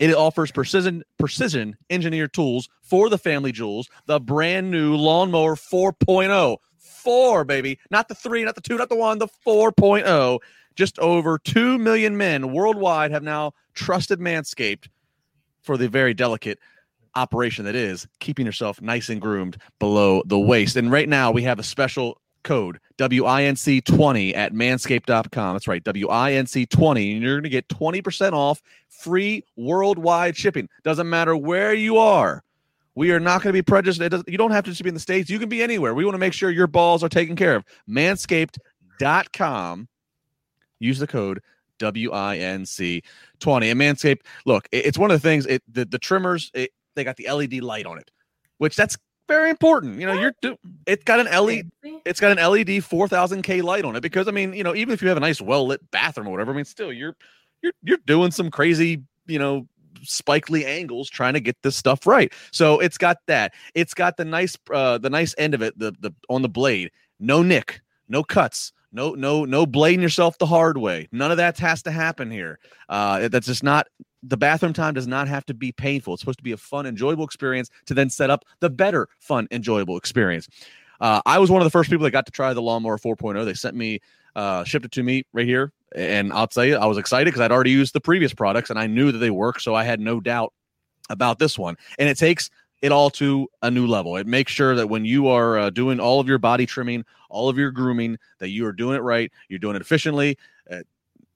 [0.00, 3.88] it offers precision precision engineered tools for the family jewels.
[4.06, 8.96] The brand new lawnmower 4.0, four baby, not the three, not the two, not the
[8.96, 10.38] one, the 4.0.
[10.76, 14.88] Just over two million men worldwide have now trusted Manscaped
[15.60, 16.58] for the very delicate
[17.16, 20.76] operation that is keeping yourself nice and groomed below the waist.
[20.76, 25.54] And right now we have a special code WINC20 at manscaped.com.
[25.54, 27.14] That's right, WINC20.
[27.14, 30.68] And you're going to get 20% off free worldwide shipping.
[30.82, 32.42] Doesn't matter where you are.
[32.94, 34.00] We are not going to be prejudiced.
[34.26, 35.30] you don't have to just be in the States.
[35.30, 35.94] You can be anywhere.
[35.94, 37.64] We want to make sure your balls are taken care of.
[37.88, 39.88] Manscaped.com.
[40.80, 41.40] Use the code
[41.78, 43.02] WINC20.
[43.46, 47.16] And Manscaped, look, it's one of the things, it, the, the trimmers, it, they got
[47.16, 48.10] the LED light on it,
[48.58, 48.96] which that's
[49.28, 50.00] very important.
[50.00, 51.70] You know, you're do, it's got an LED
[52.04, 55.02] it's got an LED 4000K light on it because I mean, you know, even if
[55.02, 57.16] you have a nice well lit bathroom or whatever, I mean, still you're
[57.62, 59.68] you're you're doing some crazy, you know,
[60.02, 62.32] spikely angles trying to get this stuff right.
[62.50, 63.52] So it's got that.
[63.74, 66.90] It's got the nice uh the nice end of it, the the on the blade.
[67.20, 68.72] No nick, no cuts.
[68.90, 71.08] No, no, no blading yourself the hard way.
[71.12, 72.58] None of that has to happen here.
[72.88, 73.86] Uh, that's just not
[74.22, 76.14] the bathroom time does not have to be painful.
[76.14, 79.46] It's supposed to be a fun, enjoyable experience to then set up the better, fun,
[79.50, 80.48] enjoyable experience.
[81.00, 83.44] Uh, I was one of the first people that got to try the Lawnmower 4.0.
[83.44, 84.00] They sent me,
[84.34, 85.72] uh, shipped it to me right here.
[85.94, 88.78] And I'll tell you, I was excited because I'd already used the previous products and
[88.78, 89.60] I knew that they work.
[89.60, 90.52] So I had no doubt
[91.08, 91.76] about this one.
[91.98, 92.50] And it takes
[92.82, 94.16] it all to a new level.
[94.16, 97.48] It makes sure that when you are uh, doing all of your body trimming, all
[97.48, 100.38] of your grooming, that you are doing it right, you're doing it efficiently.
[100.70, 100.78] Uh,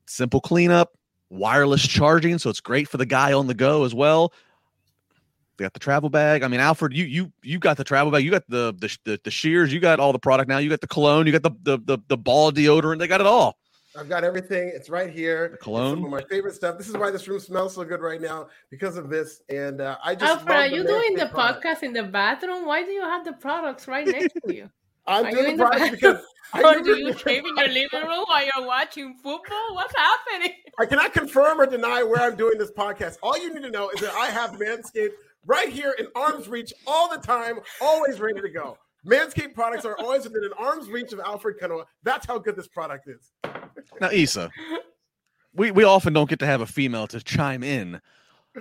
[0.07, 0.97] simple cleanup,
[1.31, 4.33] wireless charging, so it's great for the guy on the go as well.
[5.57, 6.43] They got the travel bag.
[6.43, 8.25] I mean, Alfred, you you you got the travel bag.
[8.25, 9.73] You got the the the, the shears.
[9.73, 10.59] You got all the product now.
[10.59, 11.27] You got the cologne.
[11.27, 12.99] You got the the the, the ball deodorant.
[12.99, 13.59] They got it all.
[13.97, 14.71] I've got everything.
[14.75, 15.51] It's right here.
[15.51, 15.97] The cologne.
[15.97, 16.79] some of my favorite stuff.
[16.79, 19.43] This is why this room smells so good right now because of this.
[19.49, 20.41] And uh, I just.
[20.41, 21.65] Alfred, are you doing the product.
[21.65, 22.67] podcast in the bathroom?
[22.67, 24.71] Why do you have the products right next to you?
[25.07, 26.25] I'm are doing the podcast because.
[26.55, 29.75] or do you shave in your living room while you're watching football?
[29.75, 30.53] What's happening?
[30.79, 33.19] I cannot confirm or deny where I'm doing this podcast.
[33.23, 35.13] All you need to know is that I have Manscaped
[35.47, 38.79] right here in arm's reach all the time, always ready to go.
[39.07, 41.85] Manscaped products are always within an arm's reach of Alfred Konuwa.
[42.05, 43.33] That's how good this product is.
[44.01, 44.51] Now, Issa,
[45.55, 48.01] we, we often don't get to have a female to chime in.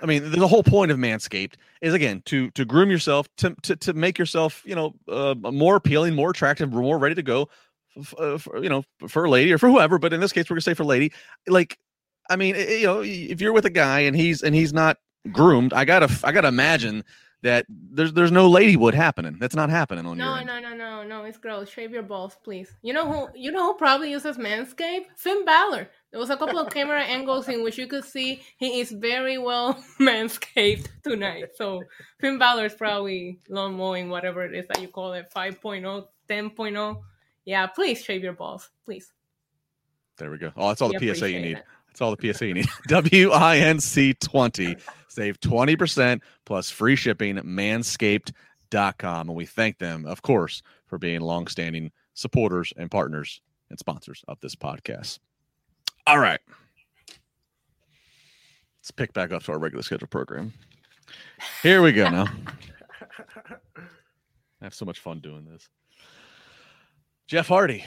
[0.01, 3.75] I mean, the whole point of Manscaped is again to to groom yourself, to to,
[3.75, 7.49] to make yourself, you know, uh, more appealing, more attractive, more ready to go,
[8.17, 9.99] uh, for, you know, for a lady or for whoever.
[9.99, 11.11] But in this case, we're gonna say for lady.
[11.45, 11.77] Like,
[12.29, 14.97] I mean, you know, if you're with a guy and he's and he's not
[15.29, 17.03] groomed, I gotta I gotta imagine
[17.43, 19.37] that there's there's no ladywood happening.
[19.39, 20.45] That's not happening on no, your.
[20.45, 21.23] No, no, no, no, no.
[21.25, 21.69] It's gross.
[21.69, 22.73] Shave your balls, please.
[22.81, 23.27] You know who?
[23.35, 25.05] You know who probably uses Manscaped?
[25.17, 25.89] Finn Balor.
[26.11, 29.37] There was a couple of camera angles in which you could see he is very
[29.37, 31.49] well manscaped tonight.
[31.55, 31.81] So
[32.19, 37.01] Finn Balor is probably lawn mowing, whatever it is that you call it, 5.0, 10.0.
[37.45, 39.13] Yeah, please shave your balls, please.
[40.17, 40.51] There we go.
[40.55, 41.57] Oh, that's all we the PSA you need.
[41.57, 41.63] It.
[41.91, 42.67] That's all the PSA you need.
[42.87, 44.77] W I N C 20.
[45.07, 49.27] Save 20% plus free shipping, manscaped.com.
[49.27, 54.39] And we thank them, of course, for being longstanding supporters and partners and sponsors of
[54.39, 55.19] this podcast.
[56.07, 56.39] All right.
[58.79, 60.53] Let's pick back up to our regular schedule program.
[61.61, 62.27] Here we go now.
[64.61, 65.67] I have so much fun doing this.
[67.27, 67.83] Jeff Hardy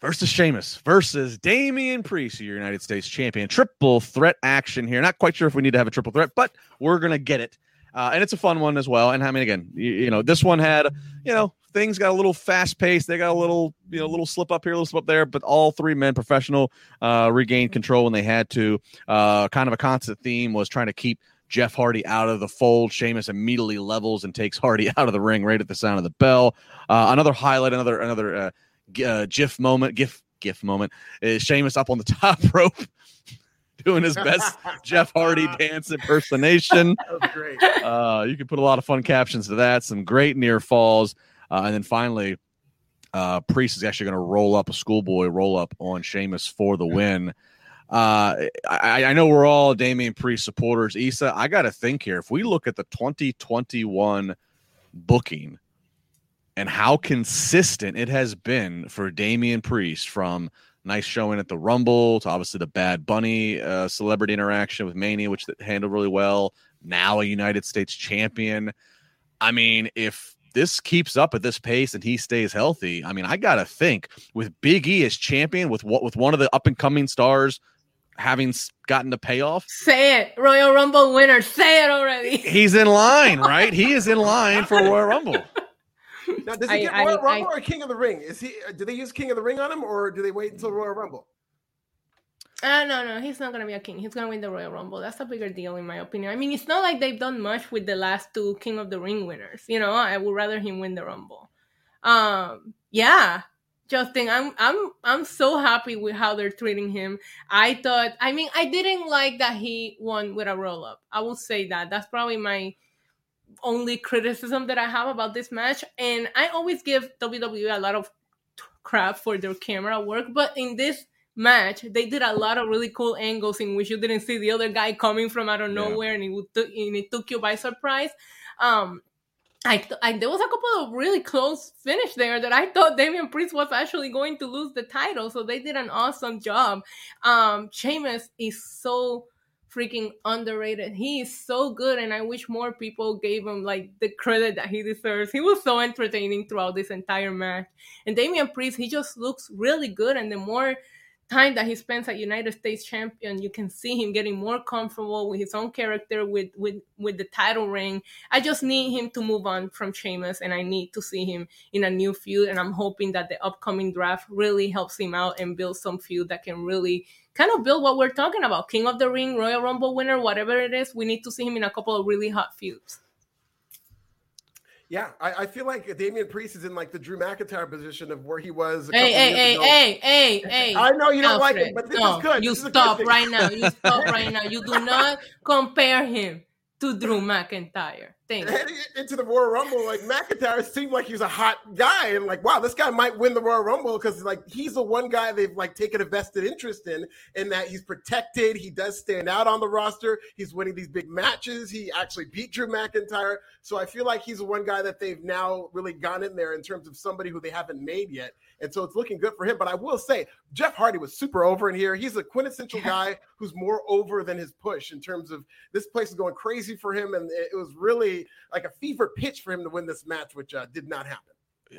[0.00, 3.48] versus Sheamus versus Damian Priest, your United States champion.
[3.48, 5.00] Triple threat action here.
[5.00, 7.40] Not quite sure if we need to have a triple threat, but we're gonna get
[7.40, 7.58] it.
[7.94, 9.10] Uh, and it's a fun one as well.
[9.10, 10.86] And I mean, again, you, you, know, this one had,
[11.24, 13.08] you know, things got a little fast paced.
[13.08, 15.06] They got a little, you know, a little slip up here, a little slip up
[15.06, 15.26] there.
[15.26, 18.80] But all three men, professional, uh, regained control when they had to.
[19.08, 22.48] Uh, kind of a constant theme was trying to keep Jeff Hardy out of the
[22.48, 22.92] fold.
[22.92, 26.04] Sheamus immediately levels and takes Hardy out of the ring right at the sound of
[26.04, 26.54] the bell.
[26.88, 28.52] Uh, another highlight, another another
[29.04, 32.76] uh, GIF moment, GIF GIF moment is Sheamus up on the top rope
[33.84, 36.96] doing his best Jeff Hardy dance impersonation.
[37.20, 37.62] That great.
[37.62, 39.82] Uh, you can put a lot of fun captions to that.
[39.82, 41.14] Some great near falls,
[41.50, 42.36] uh, and then finally,
[43.12, 46.76] uh, Priest is actually going to roll up a schoolboy roll up on Sheamus for
[46.76, 47.34] the win.
[47.90, 50.94] Uh, I, I, know we're all Damian Priest supporters.
[50.94, 52.18] Issa, I got to think here.
[52.18, 54.36] If we look at the 2021
[54.94, 55.58] booking
[56.60, 60.50] and how consistent it has been for Damian Priest from
[60.84, 62.20] nice showing at the Rumble.
[62.20, 66.52] To obviously the Bad Bunny uh, celebrity interaction with Mania, which handled really well.
[66.82, 68.72] Now a United States champion.
[69.40, 73.24] I mean, if this keeps up at this pace and he stays healthy, I mean,
[73.24, 76.66] I gotta think with Big E as champion, with what with one of the up
[76.66, 77.58] and coming stars
[78.18, 78.52] having
[78.86, 79.64] gotten the payoff.
[79.66, 81.40] Say it, Royal Rumble winner.
[81.40, 82.36] Say it already.
[82.36, 83.72] He's in line, right?
[83.72, 85.42] he is in line for Royal Rumble.
[86.46, 88.20] Now, does he I, get Royal I, Rumble I, or King of the Ring?
[88.22, 88.54] Is he?
[88.76, 90.94] Do they use King of the Ring on him, or do they wait until Royal
[90.94, 91.26] Rumble?
[92.62, 93.98] Uh, no, no, he's not gonna be a king.
[93.98, 95.00] He's gonna win the Royal Rumble.
[95.00, 96.30] That's a bigger deal, in my opinion.
[96.30, 99.00] I mean, it's not like they've done much with the last two King of the
[99.00, 99.64] Ring winners.
[99.66, 101.50] You know, I would rather him win the Rumble.
[102.02, 103.42] Um, yeah,
[103.88, 107.18] Justin, I'm I'm I'm so happy with how they're treating him.
[107.50, 111.02] I thought, I mean, I didn't like that he won with a roll up.
[111.10, 111.88] I will say that.
[111.88, 112.74] That's probably my
[113.62, 115.84] only criticism that I have about this match.
[115.98, 118.10] And I always give WWE a lot of
[118.82, 121.04] crap for their camera work, but in this
[121.36, 124.50] match, they did a lot of really cool angles in which you didn't see the
[124.50, 126.24] other guy coming from out of nowhere, yeah.
[126.24, 128.10] and, it t- and it took you by surprise.
[128.58, 129.02] Um,
[129.64, 133.28] I, I, there was a couple of really close finish there that I thought Damian
[133.28, 136.80] Priest was actually going to lose the title, so they did an awesome job.
[137.22, 139.26] Um, Sheamus is so
[139.74, 140.94] freaking underrated.
[140.94, 144.68] He is so good, and I wish more people gave him like the credit that
[144.68, 145.30] he deserves.
[145.30, 147.66] He was so entertaining throughout this entire match.
[148.06, 150.74] And Damian Priest, he just looks really good, and the more
[151.30, 155.30] time that he spends at United States champion, you can see him getting more comfortable
[155.30, 158.02] with his own character, with with with the title ring.
[158.32, 161.46] I just need him to move on from Sheamus, and I need to see him
[161.72, 162.48] in a new feud.
[162.48, 166.28] And I'm hoping that the upcoming draft really helps him out and build some feud
[166.30, 169.62] that can really kind of build what we're talking about: King of the Ring, Royal
[169.62, 170.94] Rumble winner, whatever it is.
[170.94, 173.00] We need to see him in a couple of really hot feuds.
[174.90, 178.24] Yeah, I, I, feel like Damian Priest is in like the Drew McIntyre position of
[178.24, 178.90] where he was.
[178.92, 180.74] hey, hey, hey, hey, hey, hey!
[180.74, 182.42] I know you don't Alfred, like him, but this no, is good.
[182.42, 183.48] You this stop right now.
[183.50, 184.42] You stop right now.
[184.42, 186.42] You do not compare him
[186.80, 188.14] to Drew McIntyre.
[188.30, 192.44] Heading into the Royal Rumble, like McIntyre seemed like he's a hot guy, and like,
[192.44, 195.56] wow, this guy might win the Royal Rumble because like he's the one guy they've
[195.56, 198.56] like taken a vested interest in, in that he's protected.
[198.56, 200.20] He does stand out on the roster.
[200.36, 201.72] He's winning these big matches.
[201.72, 205.24] He actually beat Drew McIntyre, so I feel like he's the one guy that they've
[205.24, 208.72] now really gone in there in terms of somebody who they haven't made yet, and
[208.72, 209.58] so it's looking good for him.
[209.58, 211.96] But I will say, Jeff Hardy was super over in here.
[211.96, 212.86] He's a quintessential yeah.
[212.86, 216.76] guy who's more over than his push in terms of this place is going crazy
[216.76, 218.19] for him, and it was really
[218.52, 221.34] like a fever pitch for him to win this match, which uh, did not happen.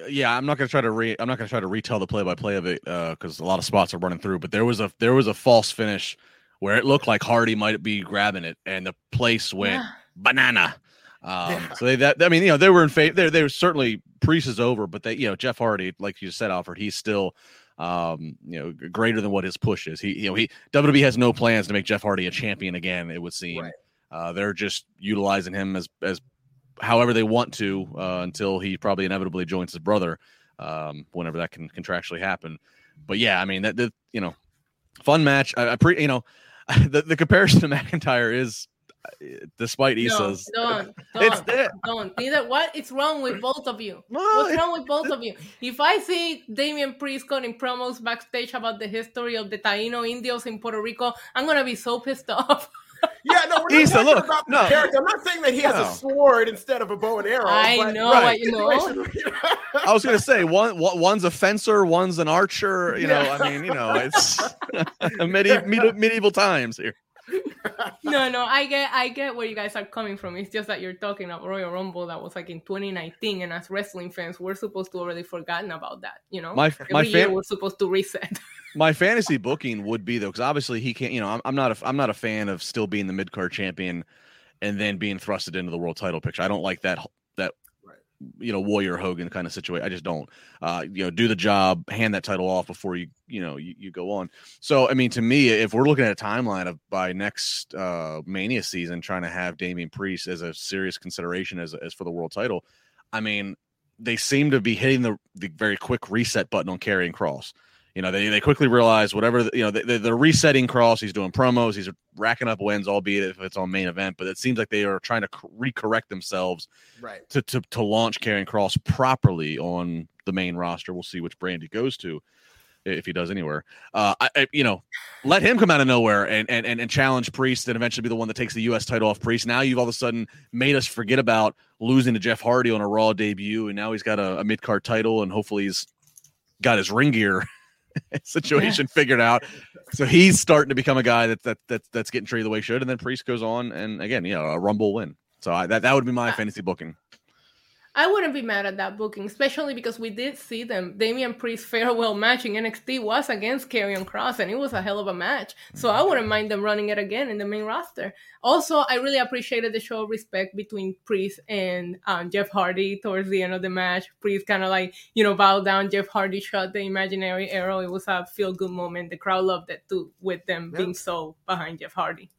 [0.08, 1.16] Yeah, I'm not gonna try to re.
[1.20, 3.46] I'm not gonna try to retell the play by play of it because uh, a
[3.46, 4.40] lot of spots are running through.
[4.40, 6.18] But there was a there was a false finish
[6.60, 9.90] where it looked like Hardy might be grabbing it, and the place went yeah.
[10.16, 10.76] banana.
[11.24, 11.74] Um, yeah.
[11.74, 13.16] So they that I mean you know they were in favor.
[13.16, 16.32] They they were certainly Priest is over, but they you know Jeff Hardy, like you
[16.32, 17.36] said, Alfred, he's still
[17.82, 20.00] um, you know, greater than what his push is.
[20.00, 23.10] He, you know, he WWE has no plans to make Jeff Hardy a champion again.
[23.10, 23.74] It would seem right.
[24.12, 26.22] uh, they're just utilizing him as as
[26.82, 30.20] however they want to uh, until he probably inevitably joins his brother
[30.60, 32.58] um, whenever that can contractually happen.
[33.08, 34.36] But yeah, I mean that, that you know,
[35.04, 35.54] fun match.
[35.58, 36.24] I, I pre you know,
[36.88, 38.68] the, the comparison to McIntyre is
[39.58, 40.50] despite Issa's.
[40.54, 41.72] Don't, don't, it's there.
[41.86, 42.18] Don't.
[42.18, 44.04] Neither what is wrong with both of you?
[44.10, 45.36] What's wrong with both of you?
[45.62, 50.46] If I see Damian Priest cutting promos backstage about the history of the Taino Indios
[50.46, 52.70] in Puerto Rico, I'm gonna be so pissed off.
[53.24, 54.64] Yeah, no, we're not talking look, about no.
[54.64, 54.98] the character.
[54.98, 55.84] I'm not saying that he has no.
[55.84, 57.46] a sword instead of a bow and arrow.
[57.48, 58.40] I know, right.
[58.42, 58.70] you know.
[58.72, 62.98] I was going to say one, one's a fencer, one's an archer.
[62.98, 63.24] You yeah.
[63.24, 64.42] know, I mean, you know, it's
[65.20, 66.96] medieval, medieval times here
[68.04, 70.36] no, no, I get, I get where you guys are coming from.
[70.36, 73.70] It's just that you're talking about Royal Rumble that was like in 2019, and as
[73.70, 76.22] wrestling fans, we're supposed to already forgotten about that.
[76.30, 78.40] You know, my Every my year we're supposed to reset.
[78.76, 81.14] my fantasy booking would be though, because obviously he can't.
[81.14, 83.32] You know, I'm, I'm not a, I'm not a fan of still being the mid
[83.32, 84.04] card champion
[84.62, 86.42] and then being thrusted into the world title picture.
[86.42, 87.00] I don't like that
[87.38, 87.54] that
[88.40, 89.86] you know warrior hogan kind of situation.
[89.86, 90.30] I just don't
[90.62, 93.76] uh you know do the job hand that title off before you you know you,
[93.78, 94.30] you go on.
[94.60, 98.22] So i mean to me if we're looking at a timeline of by next uh
[98.26, 102.12] mania season trying to have Damian priest as a serious consideration as, as for the
[102.12, 102.64] world title
[103.14, 103.56] i mean
[104.00, 107.54] they seem to be hitting the, the very quick reset button on Karrion Kross
[107.96, 111.02] you know, they, they quickly realize whatever, you know, they, they're resetting Kross.
[111.02, 111.76] He's doing promos.
[111.76, 114.16] He's racking up wins, albeit if it's on main event.
[114.18, 115.28] But it seems like they are trying to
[115.60, 116.70] recorrect themselves
[117.02, 117.28] right.
[117.30, 120.94] to, to, to launch Karrion Kross properly on the main roster.
[120.94, 122.22] We'll see which brand he goes to
[122.86, 123.64] if he does anywhere.
[123.94, 124.84] Uh, I, I, you know,
[125.24, 128.10] let him come out of nowhere and, and and and challenge Priest, and eventually be
[128.10, 128.86] the one that takes the U.S.
[128.86, 129.46] title off Priest.
[129.46, 132.82] Now you've all of a sudden made us forget about losing to Jeff Hardy on
[132.82, 135.86] a Raw debut, and now he's got a, a mid card title, and hopefully he's
[136.62, 137.44] got his ring gear
[138.24, 139.44] situation figured out.
[139.94, 142.60] So he's starting to become a guy that, that that that's getting treated the way
[142.60, 142.82] he should.
[142.82, 145.16] And then Priest goes on, and again, you know, a Rumble win.
[145.42, 146.96] So I, that that would be my fantasy booking.
[147.94, 150.94] I wouldn't be mad at that booking, especially because we did see them.
[150.98, 154.98] Damian Priest farewell match in NXT was against Karrion Kross, and it was a hell
[154.98, 155.56] of a match.
[155.74, 158.14] So I wouldn't mind them running it again in the main roster.
[158.44, 163.28] Also, I really appreciated the show of respect between Priest and um, Jeff Hardy towards
[163.30, 164.06] the end of the match.
[164.22, 165.90] Priest kind of like, you know, bowed down.
[165.92, 167.80] Jeff Hardy shot the imaginary arrow.
[167.82, 169.10] It was a feel good moment.
[169.10, 170.78] The crowd loved it too, with them Yeah.
[170.78, 172.30] being so behind Jeff Hardy.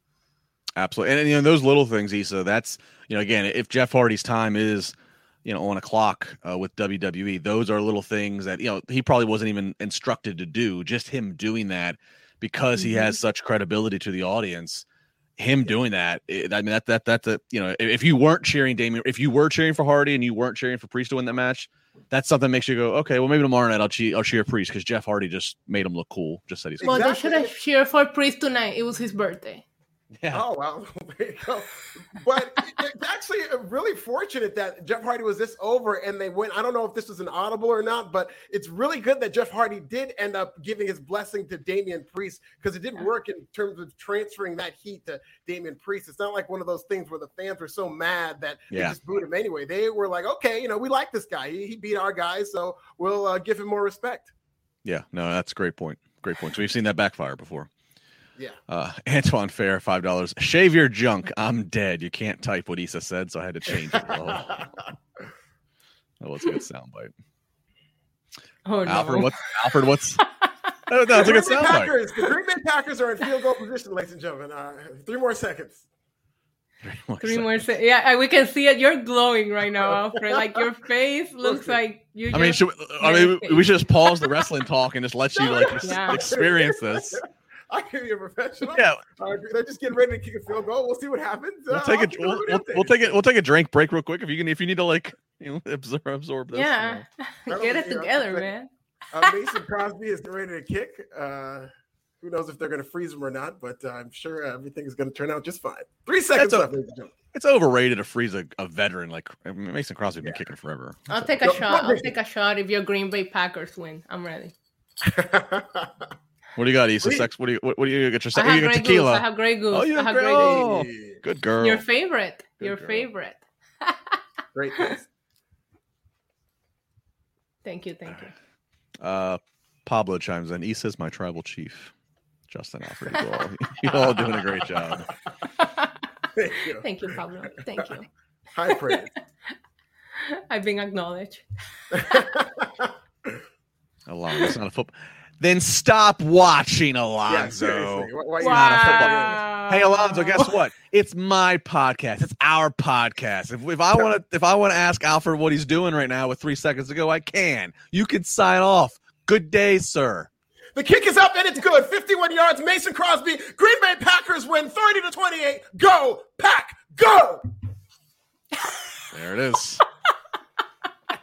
[0.76, 2.42] Absolutely, and, you know those little things, Issa.
[2.42, 4.94] That's you know again, if Jeff Hardy's time is
[5.44, 8.80] you know on a clock uh, with WWE, those are little things that you know
[8.88, 10.84] he probably wasn't even instructed to do.
[10.84, 11.96] Just him doing that
[12.40, 14.84] because he has such credibility to the audience.
[15.36, 18.16] Him doing that, it, I mean that that that's a you know if, if you
[18.16, 21.10] weren't cheering Damian, if you were cheering for Hardy and you weren't cheering for Priest
[21.10, 21.70] to win that match,
[22.10, 24.44] that's something that makes you go, okay, well maybe tomorrow night I'll cheer I'll cheer
[24.44, 26.42] Priest because Jeff Hardy just made him look cool.
[26.46, 27.30] Just said he's Well, they Exactly.
[27.30, 28.74] should have cheered for Priest tonight.
[28.76, 29.64] It was his birthday.
[30.22, 30.40] Yeah.
[30.40, 30.86] Oh well,
[31.18, 31.62] there you go.
[32.24, 36.56] But it's actually really fortunate that Jeff Hardy was this over and they went.
[36.56, 39.32] I don't know if this was an audible or not, but it's really good that
[39.32, 43.28] Jeff Hardy did end up giving his blessing to Damian Priest because it did work
[43.28, 46.08] in terms of transferring that heat to Damian Priest.
[46.08, 48.78] It's not like one of those things where the fans were so mad that they
[48.78, 49.64] just booed him anyway.
[49.64, 51.50] They were like, okay, you know, we like this guy.
[51.50, 54.32] He, he beat our guy, so we'll uh, give him more respect.
[54.84, 55.98] Yeah, no, that's a great point.
[56.22, 56.54] Great point.
[56.54, 57.70] So we've seen that backfire before.
[58.42, 58.50] Yeah.
[58.68, 60.34] Uh, Antoine Fair, five dollars.
[60.38, 61.30] Shave your junk.
[61.36, 62.02] I'm dead.
[62.02, 64.04] You can't type what Issa said, so I had to change it.
[64.08, 64.26] Oh,
[66.20, 67.12] that was a good soundbite.
[68.66, 68.90] Oh no.
[68.90, 69.86] Alfred, what's Alfred?
[69.86, 70.16] What's?
[70.94, 71.64] Oh, it's a good soundbite.
[71.64, 72.12] Packers.
[72.12, 74.52] The Green Bay Packers are in field goal position, ladies and gentlemen.
[74.52, 74.72] Uh,
[75.06, 75.86] three more seconds.
[77.18, 78.76] Three more se- Yeah, we can see it.
[78.78, 80.32] You're glowing right now, Alfred.
[80.32, 82.32] Like your face looks like you.
[82.34, 85.14] I mean, should we, I mean, we should just pause the wrestling talk and just
[85.14, 86.12] let you like Yeah.
[86.12, 87.14] experience this.
[87.72, 88.74] I can be a professional.
[88.78, 90.86] Yeah, Uh, they're just getting ready to kick a field goal.
[90.86, 91.64] We'll see what happens.
[91.66, 92.16] we'll Uh, take I'll it.
[92.18, 93.12] We'll, everybody we'll, we'll take it.
[93.12, 94.46] We'll take a drink break real quick if you can.
[94.48, 96.58] If you need to like you know absorb absorb this.
[96.60, 97.02] you yeah,
[97.46, 97.58] know.
[97.62, 98.68] get it you know, together, man.
[99.12, 100.90] Uh, Mason Crosby is getting ready to kick.
[101.18, 101.66] Uh,
[102.22, 103.60] who knows if they're going to freeze him or not?
[103.60, 105.74] But uh, I'm sure everything is going to turn out just fine.
[106.06, 109.28] Three seconds That's a- left, ladies and It's overrated to freeze a, a veteran like
[109.44, 110.20] I mean, Mason Crosby.
[110.22, 110.94] Been kicking forever.
[111.08, 111.84] I'll take a Go- shot.
[111.84, 114.04] I'll take a shot if your Green Bay Packers win.
[114.08, 114.52] I'm ready.
[116.56, 116.60] gentlemen.
[116.60, 117.08] What do you got, Issa?
[117.08, 117.18] Wait.
[117.18, 117.38] Sex?
[117.38, 118.46] What do you what, what do you get your I sex?
[118.48, 118.86] have You get Grey Goose.
[118.86, 119.12] tequila.
[119.12, 119.76] I have Grey Goose.
[119.76, 120.82] Oh, you I have have Grey- Grey oh.
[120.84, 120.96] Goose.
[121.22, 121.66] Good girl.
[121.66, 122.42] Your favorite.
[122.58, 122.86] Good your girl.
[122.86, 123.36] favorite.
[124.54, 124.72] Great.
[124.76, 125.06] Thanks.
[127.64, 127.94] Thank you.
[127.94, 129.04] Thank you.
[129.04, 129.38] Uh,
[129.84, 130.62] Pablo chimes in.
[130.62, 131.92] is my tribal chief.
[132.48, 133.16] Justin Alfred.
[133.20, 133.48] You all,
[133.82, 135.04] you all doing a great job.
[136.34, 136.80] Thank you.
[136.82, 137.42] Thank you, Pablo.
[137.64, 138.00] Thank you.
[138.54, 139.08] High praise.
[140.50, 141.40] I've been acknowledged.
[144.06, 144.94] Alonzo, it's not a football.
[145.42, 147.50] Then stop watching Alonzo.
[147.66, 148.14] seriously.
[148.14, 149.68] Why, why a football Wow.
[149.72, 150.70] Hey Alonzo, guess what?
[150.92, 152.22] It's my podcast.
[152.22, 153.52] It's our podcast.
[153.52, 156.08] If, if I want to, if I want to ask Alfred what he's doing right
[156.08, 157.72] now with three seconds to go, I can.
[157.90, 158.92] You can sign off.
[159.26, 160.28] Good day, sir.
[160.76, 161.86] The kick is up and it's good.
[161.86, 162.62] 51 yards.
[162.64, 163.36] Mason Crosby.
[163.56, 165.60] Green Bay Packers win 30 to 28.
[165.76, 167.40] Go, Pack, go.
[169.12, 169.78] There it is.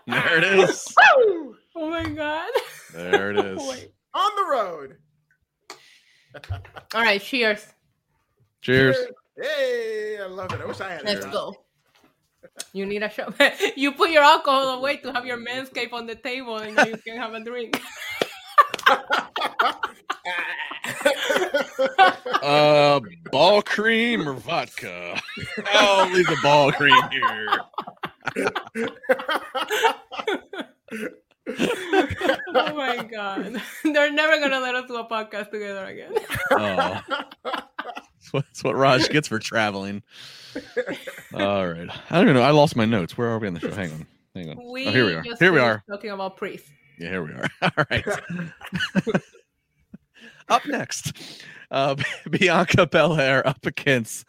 [0.07, 0.93] there it is.
[1.81, 2.49] Oh my god.
[2.93, 3.85] There it oh is.
[4.13, 4.21] Wait.
[4.21, 4.97] On the road.
[6.93, 7.65] All right, cheers.
[8.61, 8.97] Cheers.
[9.35, 10.61] Hey, I love it.
[10.61, 11.55] I wish I had Let's go.
[12.73, 13.33] You need a shot.
[13.77, 16.97] you put your alcohol away to have your manscape on the table and now you
[16.97, 17.81] can have a drink.
[22.41, 22.99] Uh,
[23.31, 25.19] ball cream or vodka?
[25.67, 27.47] I'll leave the ball cream here.
[32.53, 33.61] oh my god.
[33.83, 36.13] They're never gonna let us do a podcast together again.
[36.51, 37.01] Oh.
[37.43, 40.03] That's what, that's what Raj gets for traveling.
[41.33, 41.89] All right.
[42.09, 42.41] I don't even know.
[42.41, 43.17] I lost my notes.
[43.17, 43.71] Where are we on the show?
[43.71, 44.07] Hang on.
[44.35, 44.71] Hang on.
[44.71, 45.23] We oh, here we are.
[45.23, 45.83] just Here we are.
[45.89, 46.65] Talking about priest.
[46.99, 47.47] Yeah, here we are.
[47.61, 48.05] All right.
[50.49, 51.95] up next, uh,
[52.29, 54.25] Bianca Belair up against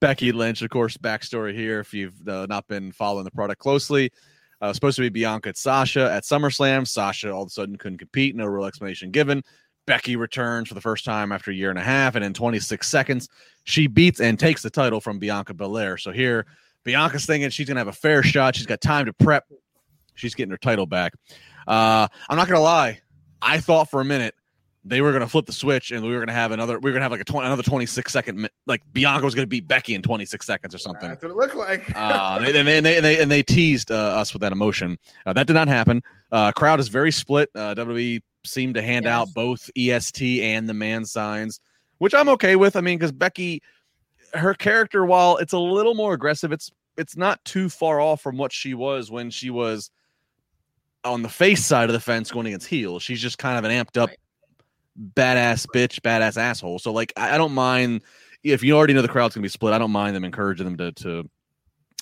[0.00, 0.62] Becky Lynch.
[0.62, 1.80] Of course, backstory here.
[1.80, 4.10] If you've uh, not been following the product closely,
[4.60, 6.86] uh, supposed to be Bianca at Sasha at SummerSlam.
[6.86, 8.34] Sasha all of a sudden couldn't compete.
[8.34, 9.42] No real explanation given.
[9.86, 12.88] Becky returns for the first time after a year and a half, and in 26
[12.88, 13.28] seconds,
[13.64, 15.96] she beats and takes the title from Bianca Belair.
[15.96, 16.46] So here,
[16.84, 18.56] Bianca's thinking she's gonna have a fair shot.
[18.56, 19.44] She's got time to prep.
[20.14, 21.12] She's getting her title back.
[21.66, 23.00] Uh, I'm not gonna lie.
[23.42, 24.34] I thought for a minute
[24.88, 26.78] they were gonna flip the switch and we were gonna have another.
[26.78, 28.48] We were gonna have like a 20, another 26 second.
[28.66, 31.08] Like Bianca was gonna beat Becky in 26 seconds or something.
[31.08, 31.84] That's what it looked like.
[31.96, 34.52] Uh, they, and, they, and, they, and, they, and they teased uh, us with that
[34.52, 34.96] emotion.
[35.26, 36.02] Uh, that did not happen.
[36.30, 37.48] Uh, crowd is very split.
[37.54, 39.12] Uh, WWE seem to hand Yes.
[39.12, 41.58] out both EST and the man signs,
[41.98, 42.76] which I'm okay with.
[42.76, 43.62] I mean, because Becky,
[44.34, 48.36] her character, while it's a little more aggressive, it's it's not too far off from
[48.38, 49.90] what she was when she was
[51.04, 52.98] on the face side of the fence going against heel.
[52.98, 54.18] She's just kind of an amped up Right.
[55.14, 56.78] Badass bitch, badass asshole.
[56.78, 58.02] So like I, I don't mind
[58.42, 60.76] if you already know the crowd's gonna be split, I don't mind them encouraging them
[60.76, 61.30] to to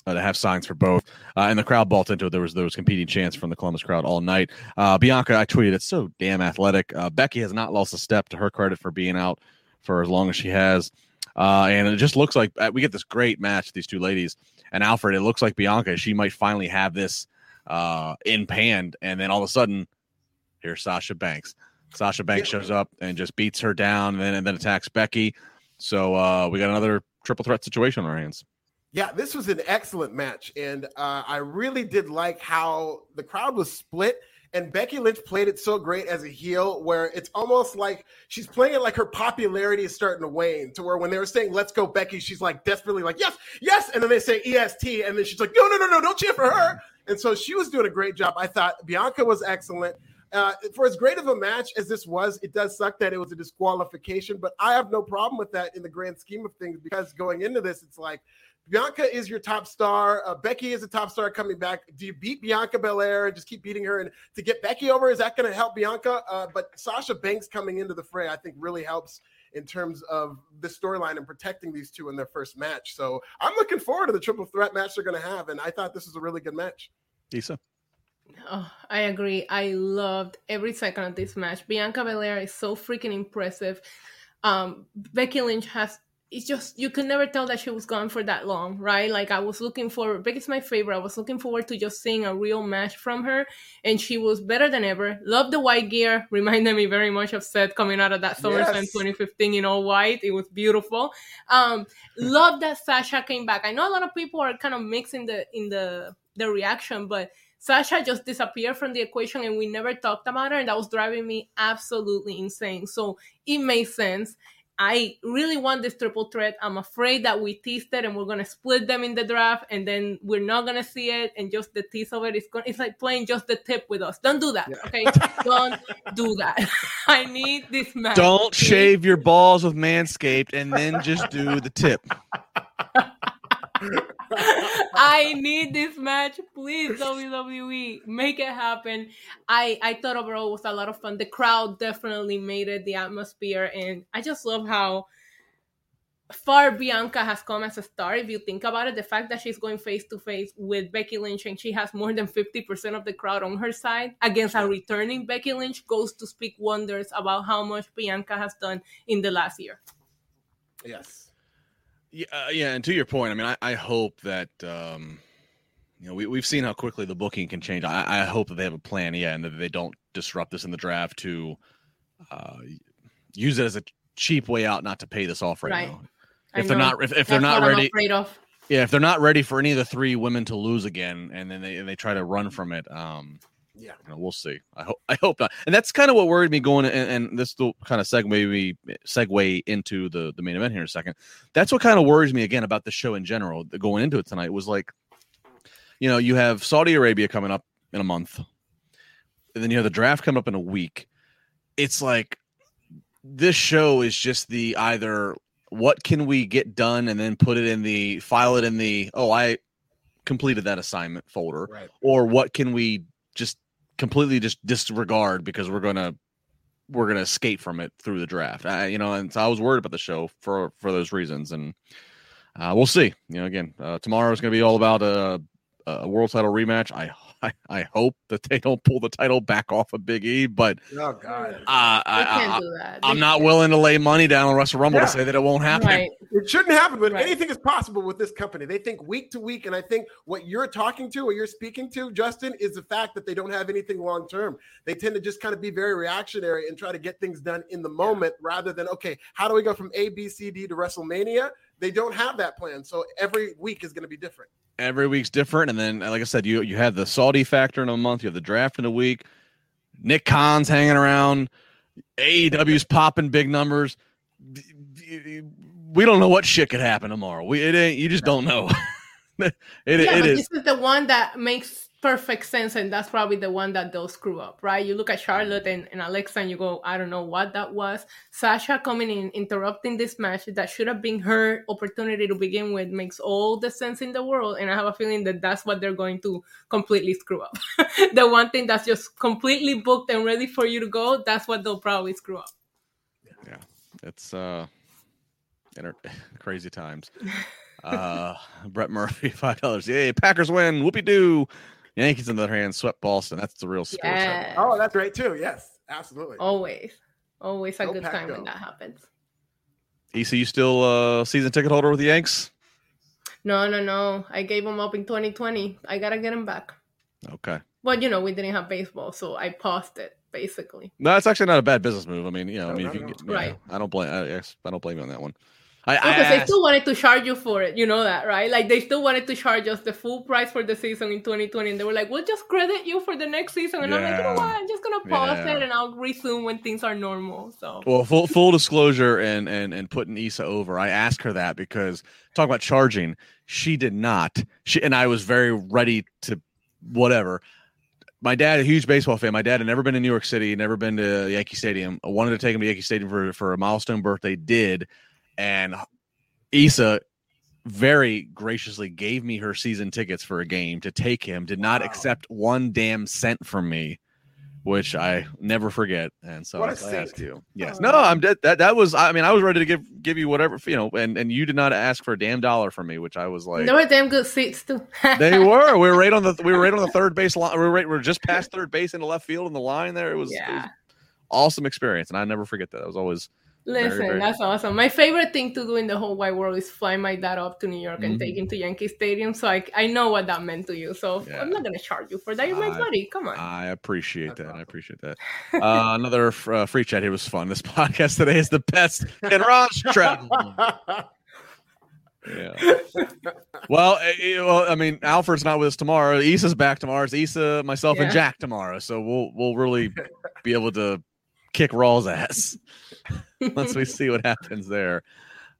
[0.07, 1.03] uh, to have signs for both.
[1.35, 2.29] Uh, and the crowd bought into it.
[2.29, 4.51] There was there was competing chants from the Columbus crowd all night.
[4.77, 6.95] Uh, Bianca, I tweeted, it's so damn athletic.
[6.95, 9.39] Uh, Becky has not lost a step to her credit for being out
[9.81, 10.91] for as long as she has.
[11.35, 14.37] Uh, and it just looks like uh, we get this great match, these two ladies.
[14.71, 17.27] And Alfred, it looks like Bianca, she might finally have this
[18.25, 18.95] in panned.
[19.01, 19.87] And then all of a sudden,
[20.59, 21.55] here's Sasha Banks.
[21.93, 25.35] Sasha Banks shows up and just beats her down and then, and then attacks Becky.
[25.77, 28.43] So uh, we got another triple threat situation on our hands.
[28.91, 33.55] Yeah, this was an excellent match, and uh, I really did like how the crowd
[33.55, 34.17] was split.
[34.53, 38.47] And Becky Lynch played it so great as a heel, where it's almost like she's
[38.47, 40.71] playing it like her popularity is starting to wane.
[40.75, 43.89] To where when they were saying "Let's go, Becky," she's like desperately like "Yes, yes,"
[43.93, 46.31] and then they say "EST," and then she's like "No, no, no, no, don't cheer
[46.31, 48.35] for her." And so she was doing a great job.
[48.37, 49.97] I thought Bianca was excellent.
[50.35, 53.17] Uh, for as great of a match as this was, it does suck that it
[53.17, 56.53] was a disqualification, but I have no problem with that in the grand scheme of
[56.55, 58.21] things because going into this, it's like
[58.67, 60.23] Bianca is your top star.
[60.25, 61.83] Uh, Becky is a top star coming back.
[61.95, 64.01] Do you beat Bianca Belair and just keep beating her?
[64.01, 66.23] And to get Becky over, is that going to help Bianca?
[66.29, 69.21] Uh, but Sasha Banks coming into the fray, I think, really helps
[69.53, 72.95] in terms of the storyline and protecting these two in their first match.
[72.95, 75.49] So I'm looking forward to the triple threat match they're going to have.
[75.49, 76.91] And I thought this was a really good match.
[77.31, 77.57] Issa.
[78.49, 79.45] Oh, I agree.
[79.49, 81.67] I loved every second of this match.
[81.67, 83.81] Bianca Belair is so freaking impressive.
[84.43, 85.97] Um, Becky Lynch has.
[86.31, 89.09] It's just you could never tell that she was gone for that long, right?
[89.09, 90.95] Like I was looking for Becky's my favorite.
[90.95, 93.45] I was looking forward to just seeing a real match from her,
[93.83, 95.19] and she was better than ever.
[95.23, 96.27] Love the white gear.
[96.31, 98.91] Reminded me very much of Seth coming out of that SummerSlam Yes.
[98.91, 100.19] 2015 in all white.
[100.23, 101.11] It was beautiful.
[101.49, 101.85] Um,
[102.17, 103.61] love that Sasha came back.
[103.63, 107.07] I know a lot of people are kind of mixing the in the the reaction,
[107.07, 107.31] but
[107.65, 110.87] Sasha just disappeared from the equation and we never talked about her, and that was
[110.87, 112.85] driving me absolutely insane.
[112.85, 114.35] So it made sense.
[114.77, 116.57] I really want this triple threat.
[116.61, 119.87] I'm afraid that we teased it and we're gonna split them in the draft, and
[119.87, 121.33] then we're not gonna see it.
[121.37, 124.03] And just the tease of it is going it's like playing just the tip with
[124.03, 124.19] us.
[124.19, 124.75] Don't do that, Yeah.
[124.85, 125.05] okay?
[125.43, 125.79] Don't
[126.13, 126.69] do that.
[127.07, 128.15] I need this match.
[128.15, 132.05] Don't shave your balls with Manscaped and then just do the tip.
[133.81, 138.05] I need this match, please, WWE.
[138.07, 139.09] Make it happen.
[139.47, 141.17] I I thought overall was a lot of fun.
[141.17, 145.07] The crowd definitely made it, the atmosphere, and I just love how
[146.31, 148.15] far Bianca has come as a star.
[148.15, 151.17] If you think about it, the fact that she's going face to face with Becky
[151.17, 154.67] Lynch and she has more than 50% of the crowd on her side against a
[154.67, 159.29] returning Becky Lynch goes to speak wonders about how much Bianca has done in the
[159.29, 159.81] last year.
[160.83, 161.31] Yes.
[162.15, 165.19] Yeah, uh, yeah, and to your point, I mean, I, I hope that um,
[165.99, 167.83] you know we we've seen how quickly the booking can change.
[167.83, 170.63] I, I hope that they have a plan, yeah, and that they don't disrupt this
[170.63, 171.57] in the draft to
[172.31, 172.59] uh,
[173.33, 173.83] use it as a
[174.15, 175.89] cheap way out not to pay this off right, Right.
[175.89, 176.01] now.
[176.53, 176.91] I If they're know.
[176.91, 177.91] not, if, if they're not ready,
[178.69, 181.51] yeah, if they're not ready for any of the three women to lose again, and
[181.51, 183.39] then they and they try to run from it, um,
[183.77, 183.91] Yeah.
[184.03, 184.59] you know, we'll see.
[184.75, 185.51] I hope I hope not.
[185.65, 186.85] And that's kind of what worried me going.
[186.85, 188.73] And, and this will kind of segue me
[189.07, 191.15] segue into the the main event here in a second.
[191.53, 193.63] That's what kind of worries me again about the show in general.
[193.65, 194.91] Going into it tonight was like,
[195.99, 198.39] you know, you have Saudi Arabia coming up in a month,
[199.53, 201.07] and then you have the draft coming up in a week.
[201.77, 202.37] It's like
[203.23, 205.35] this show is just the either
[205.69, 209.09] what can we get done and then put it in the file it in the
[209.13, 209.57] oh I
[210.23, 211.89] completed that assignment folder Right.
[212.01, 213.03] or what can we
[213.33, 213.57] just
[213.97, 216.15] completely just disregard because we're gonna
[216.89, 218.65] we're gonna escape from it through the draft.
[218.65, 221.51] I, you know and so i was worried about the show for for those reasons
[221.51, 221.73] and
[222.57, 223.13] uh, we'll see.
[223.29, 225.41] You know again uh, tomorrow is gonna be all about a,
[225.87, 226.91] a world title rematch.
[226.91, 227.11] I,
[227.45, 230.79] I i hope that they don't pull the title back off of big e but
[230.97, 231.53] Oh God.
[231.53, 235.05] uh, I, I, I'm not willing to lay money down on Russell Rumble Yeah.
[235.05, 236.09] to say that it won't happen Right.
[236.31, 237.25] It shouldn't happen, but Right.
[237.25, 238.65] anything is possible with this company.
[238.65, 241.89] They think week to week, and I think what you're talking to, what you're speaking
[241.91, 244.57] to, Justin, is the fact that they don't have anything long term.
[244.85, 247.63] They tend to just kind of be very reactionary and try to get things done
[247.69, 250.67] in the moment rather than okay, how do we go from A, B, C, D
[250.67, 251.51] to WrestleMania?
[251.79, 254.49] They don't have that plan, so every week is going to be different.
[254.79, 255.69] Every week's different.
[255.69, 258.27] And then, like I said, you you have the Saudi factor in a month, you
[258.27, 259.23] have the draft in a week.
[260.01, 261.49] Nick Khan's hanging around.
[262.17, 263.97] AEW's popping big numbers.
[265.93, 267.43] We don't know what shit could happen tomorrow.
[267.43, 267.99] We it ain't.
[267.99, 268.69] You just don't know.
[269.39, 269.53] it,
[269.85, 270.37] yeah, it but is.
[270.39, 274.07] this is the one that makes perfect sense, and that's probably the one that they'll
[274.07, 274.85] screw up, right?
[274.85, 277.73] You look at Charlotte and, and Alexa, and you go, I don't know what that
[277.73, 278.05] was.
[278.29, 282.89] Sasha coming in, interrupting this match that should have been her opportunity to begin with,
[282.89, 285.81] makes all the sense in the world, and I have a feeling that that's what
[285.81, 287.57] they're going to completely screw up.
[288.13, 291.63] the one thing that's just completely booked and ready for you to go, that's what
[291.63, 292.51] they'll probably screw up.
[293.47, 293.57] Yeah,
[294.03, 294.67] it's uh,
[295.75, 295.95] inter-
[296.37, 297.09] crazy times.
[297.83, 298.35] Uh,
[298.67, 299.87] Brett Murphy, five dollars.
[299.87, 300.83] Yay, Packers win.
[300.83, 301.47] Whoopie doo.
[301.95, 303.37] Yankees, on the other hand, swept Boston.
[303.39, 304.03] That's the real sports.
[304.03, 304.55] Yeah.
[304.57, 305.35] Oh, that's great too.
[305.39, 306.37] Yes, absolutely.
[306.37, 306.93] Always.
[307.39, 308.33] Always a Go good Pack, time go.
[308.35, 308.99] when that happens.
[310.13, 312.51] Issa, you still uh season ticket holder with the Yanks?
[313.43, 314.25] No, no, no.
[314.29, 315.79] I gave him up in 2020.
[315.87, 316.73] I gotta get him back.
[317.31, 317.59] Okay.
[317.83, 320.91] Well, you know, we didn't have baseball, so I paused it basically.
[320.99, 322.25] No, that's actually not a bad business move.
[322.25, 323.35] I mean, you know, I mean, not if you at can all.
[323.35, 323.59] get, yeah, Right.
[323.69, 324.09] I don't blame.
[324.09, 325.33] I, yes, I don't blame you on that one.
[325.87, 327.77] I, I Because they still wanted to charge you for it.
[327.77, 328.49] You know that, right?
[328.49, 331.69] Like they still wanted to charge us the full price for the season in 2020,
[331.69, 334.17] and they were like, "We'll just credit you for the next season." And I'm like,
[334.17, 334.55] "You know what?
[334.55, 335.57] I'm just gonna pause Yeah.
[335.57, 339.73] it, and I'll resume when things are normal." So Well, full full disclosure and and
[339.73, 340.79] and putting Issa over.
[340.79, 342.01] I asked her that because
[342.33, 343.15] talking about charging,
[343.45, 344.43] she did not.
[344.63, 346.41] She and I was very ready to
[346.81, 347.41] whatever.
[348.21, 349.33] My dad, a huge baseball fan.
[349.33, 351.99] My dad had never been to New York City, never been to Yankee Stadium.
[352.03, 354.35] I wanted to take him to Yankee Stadium for for a milestone birthday.
[354.35, 354.87] Did
[355.37, 355.75] and
[356.51, 357.01] Issa
[357.65, 361.45] very graciously gave me her season tickets for a game to take him.
[361.45, 361.87] Did not Wow.
[361.87, 363.99] accept one damn cent from me,
[364.61, 366.11] which I never forget.
[366.21, 367.41] And so What I, a I asked you.
[367.55, 367.77] Yes.
[367.77, 367.81] Oh.
[367.81, 368.37] No, I'm dead.
[368.43, 368.93] That that was.
[368.93, 371.45] I mean, I was ready to give give you whatever you know, and and you
[371.47, 373.65] did not ask for a damn dollar from me, which I was like.
[373.65, 374.85] there were damn good seats too.
[375.17, 375.73] They were.
[375.77, 376.39] We were right on the.
[376.43, 377.53] We were right on the third base line.
[377.53, 377.85] We were right.
[377.87, 379.95] We were just past third base into left field in the line.
[379.95, 380.65] There, it was, it was
[381.31, 382.81] awesome experience, and I never forget that.
[382.81, 383.27] It was always
[383.67, 384.75] Listen, very- that's awesome.
[384.75, 387.59] My favorite thing to do in the whole wide world is fly my dad up
[387.61, 388.19] to New York and Mhm.
[388.19, 389.33] take him to Yankee Stadium.
[389.33, 390.93] So I, I know what that meant to you.
[390.93, 391.41] So Yeah.
[391.41, 392.47] I'm not gonna charge you for that.
[392.47, 393.09] You're my I- buddy.
[393.11, 393.37] Come on.
[393.39, 394.55] I appreciate That's that.
[394.55, 395.17] I appreciate that.
[395.53, 397.49] Uh, another uh, free chat here was fun.
[397.49, 399.41] This podcast today is the best And
[399.91, 400.29] travel.
[402.27, 402.53] Yeah.
[403.69, 406.17] Well, eh, eh, well, I mean, Alfred's not with us tomorrow.
[406.17, 407.03] Issa's back tomorrow.
[407.03, 408.79] It's Issa, myself, and Jack tomorrow.
[408.79, 409.91] So we'll we'll really
[410.43, 411.01] be able to
[411.55, 412.57] kick Raw's ass
[413.55, 415.01] once we see what happens there.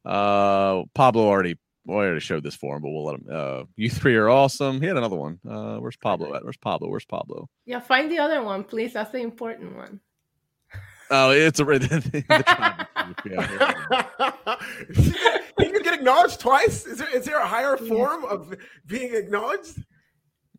[0.04, 3.28] Uh, Pablo already well, I already showed this for him, but we'll let him.
[3.32, 4.82] Uh, you three are awesome.
[4.82, 5.40] He had another one.
[5.48, 6.44] Uh, where's Pablo at?
[6.44, 6.90] Where's Pablo?
[6.90, 7.48] Where's Pablo?
[7.66, 8.94] yeah, find the other one, please.
[8.94, 10.00] That's the important one.
[11.12, 11.78] Oh, it's a the,
[12.28, 12.88] the tribe.
[15.60, 16.88] You can get acknowledged twice.
[16.88, 18.56] Is there is there a higher form of
[18.88, 19.78] being acknowledged?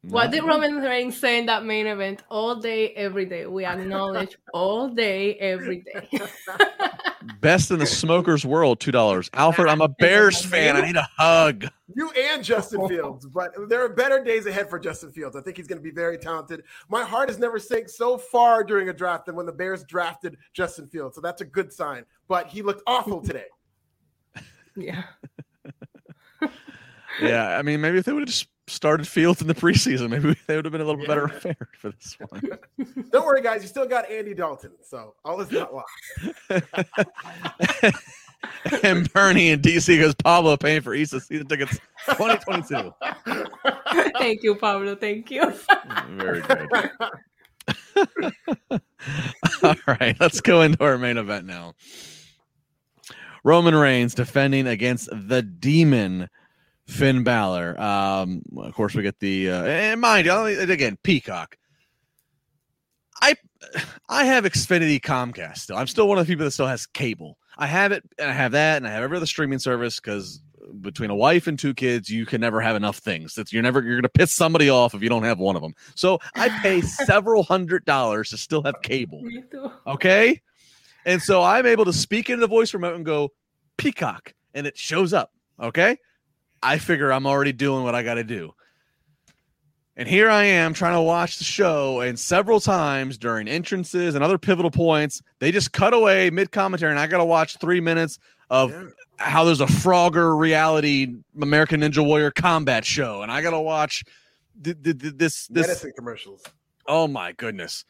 [0.09, 2.23] What did Roman Reigns say in that main event?
[2.29, 3.47] All day, every day.
[3.47, 6.09] We acknowledge all day, every day.
[7.41, 9.29] Best in the smokers world, two dollars.
[9.33, 10.77] Alfred, I'm a Bears fan.
[10.77, 11.67] I need a hug.
[11.95, 15.35] You and Justin Fields, but there are better days ahead for Justin Fields.
[15.35, 16.63] I think he's going to be very talented.
[16.89, 20.37] My heart has never sank so far during a draft than when the Bears drafted
[20.53, 21.17] Justin Fields.
[21.17, 22.05] So that's a good sign.
[22.29, 23.47] But he looked awful today.
[24.77, 25.05] yeah.
[27.21, 30.37] Yeah, I mean, maybe if they would have just started Fields in the preseason, maybe
[30.47, 32.59] they would have been a little bit better fared for this one.
[33.11, 33.62] Don't worry, guys.
[33.62, 34.73] You still got Andy Dalton.
[34.83, 35.91] So all is not lost.
[38.83, 42.93] and Bernie in DC goes Pablo paying for Issa season tickets 2022.
[44.19, 44.97] Thank you, Pablo.
[44.97, 45.53] Thank you.
[46.09, 46.69] Very good.
[49.62, 51.75] All right, let's go into our main event now.
[53.45, 56.29] Roman Reigns defending against the Demon
[56.87, 57.80] Finn Balor.
[57.80, 61.57] Um, of course, we get the uh, and mind you, again, Peacock.
[63.20, 63.34] I
[64.09, 65.76] I have Xfinity Comcast still.
[65.76, 67.39] I'm still one of the people that still has cable.
[67.59, 70.41] I have it, and I have that, and I have every other streaming service because
[70.80, 73.34] between a wife and two kids, you can never have enough things.
[73.34, 75.74] That's you're never you're gonna piss somebody off if you don't have one of them.
[75.95, 79.22] So I pay several hundred dollars to still have cable.
[79.87, 80.41] Okay.
[81.05, 83.30] And so I'm able to speak into the voice remote and go,
[83.76, 85.32] Peacock, and it shows up.
[85.61, 85.99] Okay.
[86.63, 88.53] I figure I'm already doing what I got to do.
[89.99, 94.23] And here I am trying to watch the show, and several times during entrances and
[94.23, 97.81] other pivotal points, they just cut away mid commentary, and I got to watch three
[97.81, 98.19] minutes
[98.51, 98.85] of Yeah.
[99.17, 104.05] how there's a Frogger reality American Ninja Warrior combat show, and I got to watch
[104.63, 106.43] th- th- th- this this Medicine commercials.
[106.87, 107.85] Oh my goodness.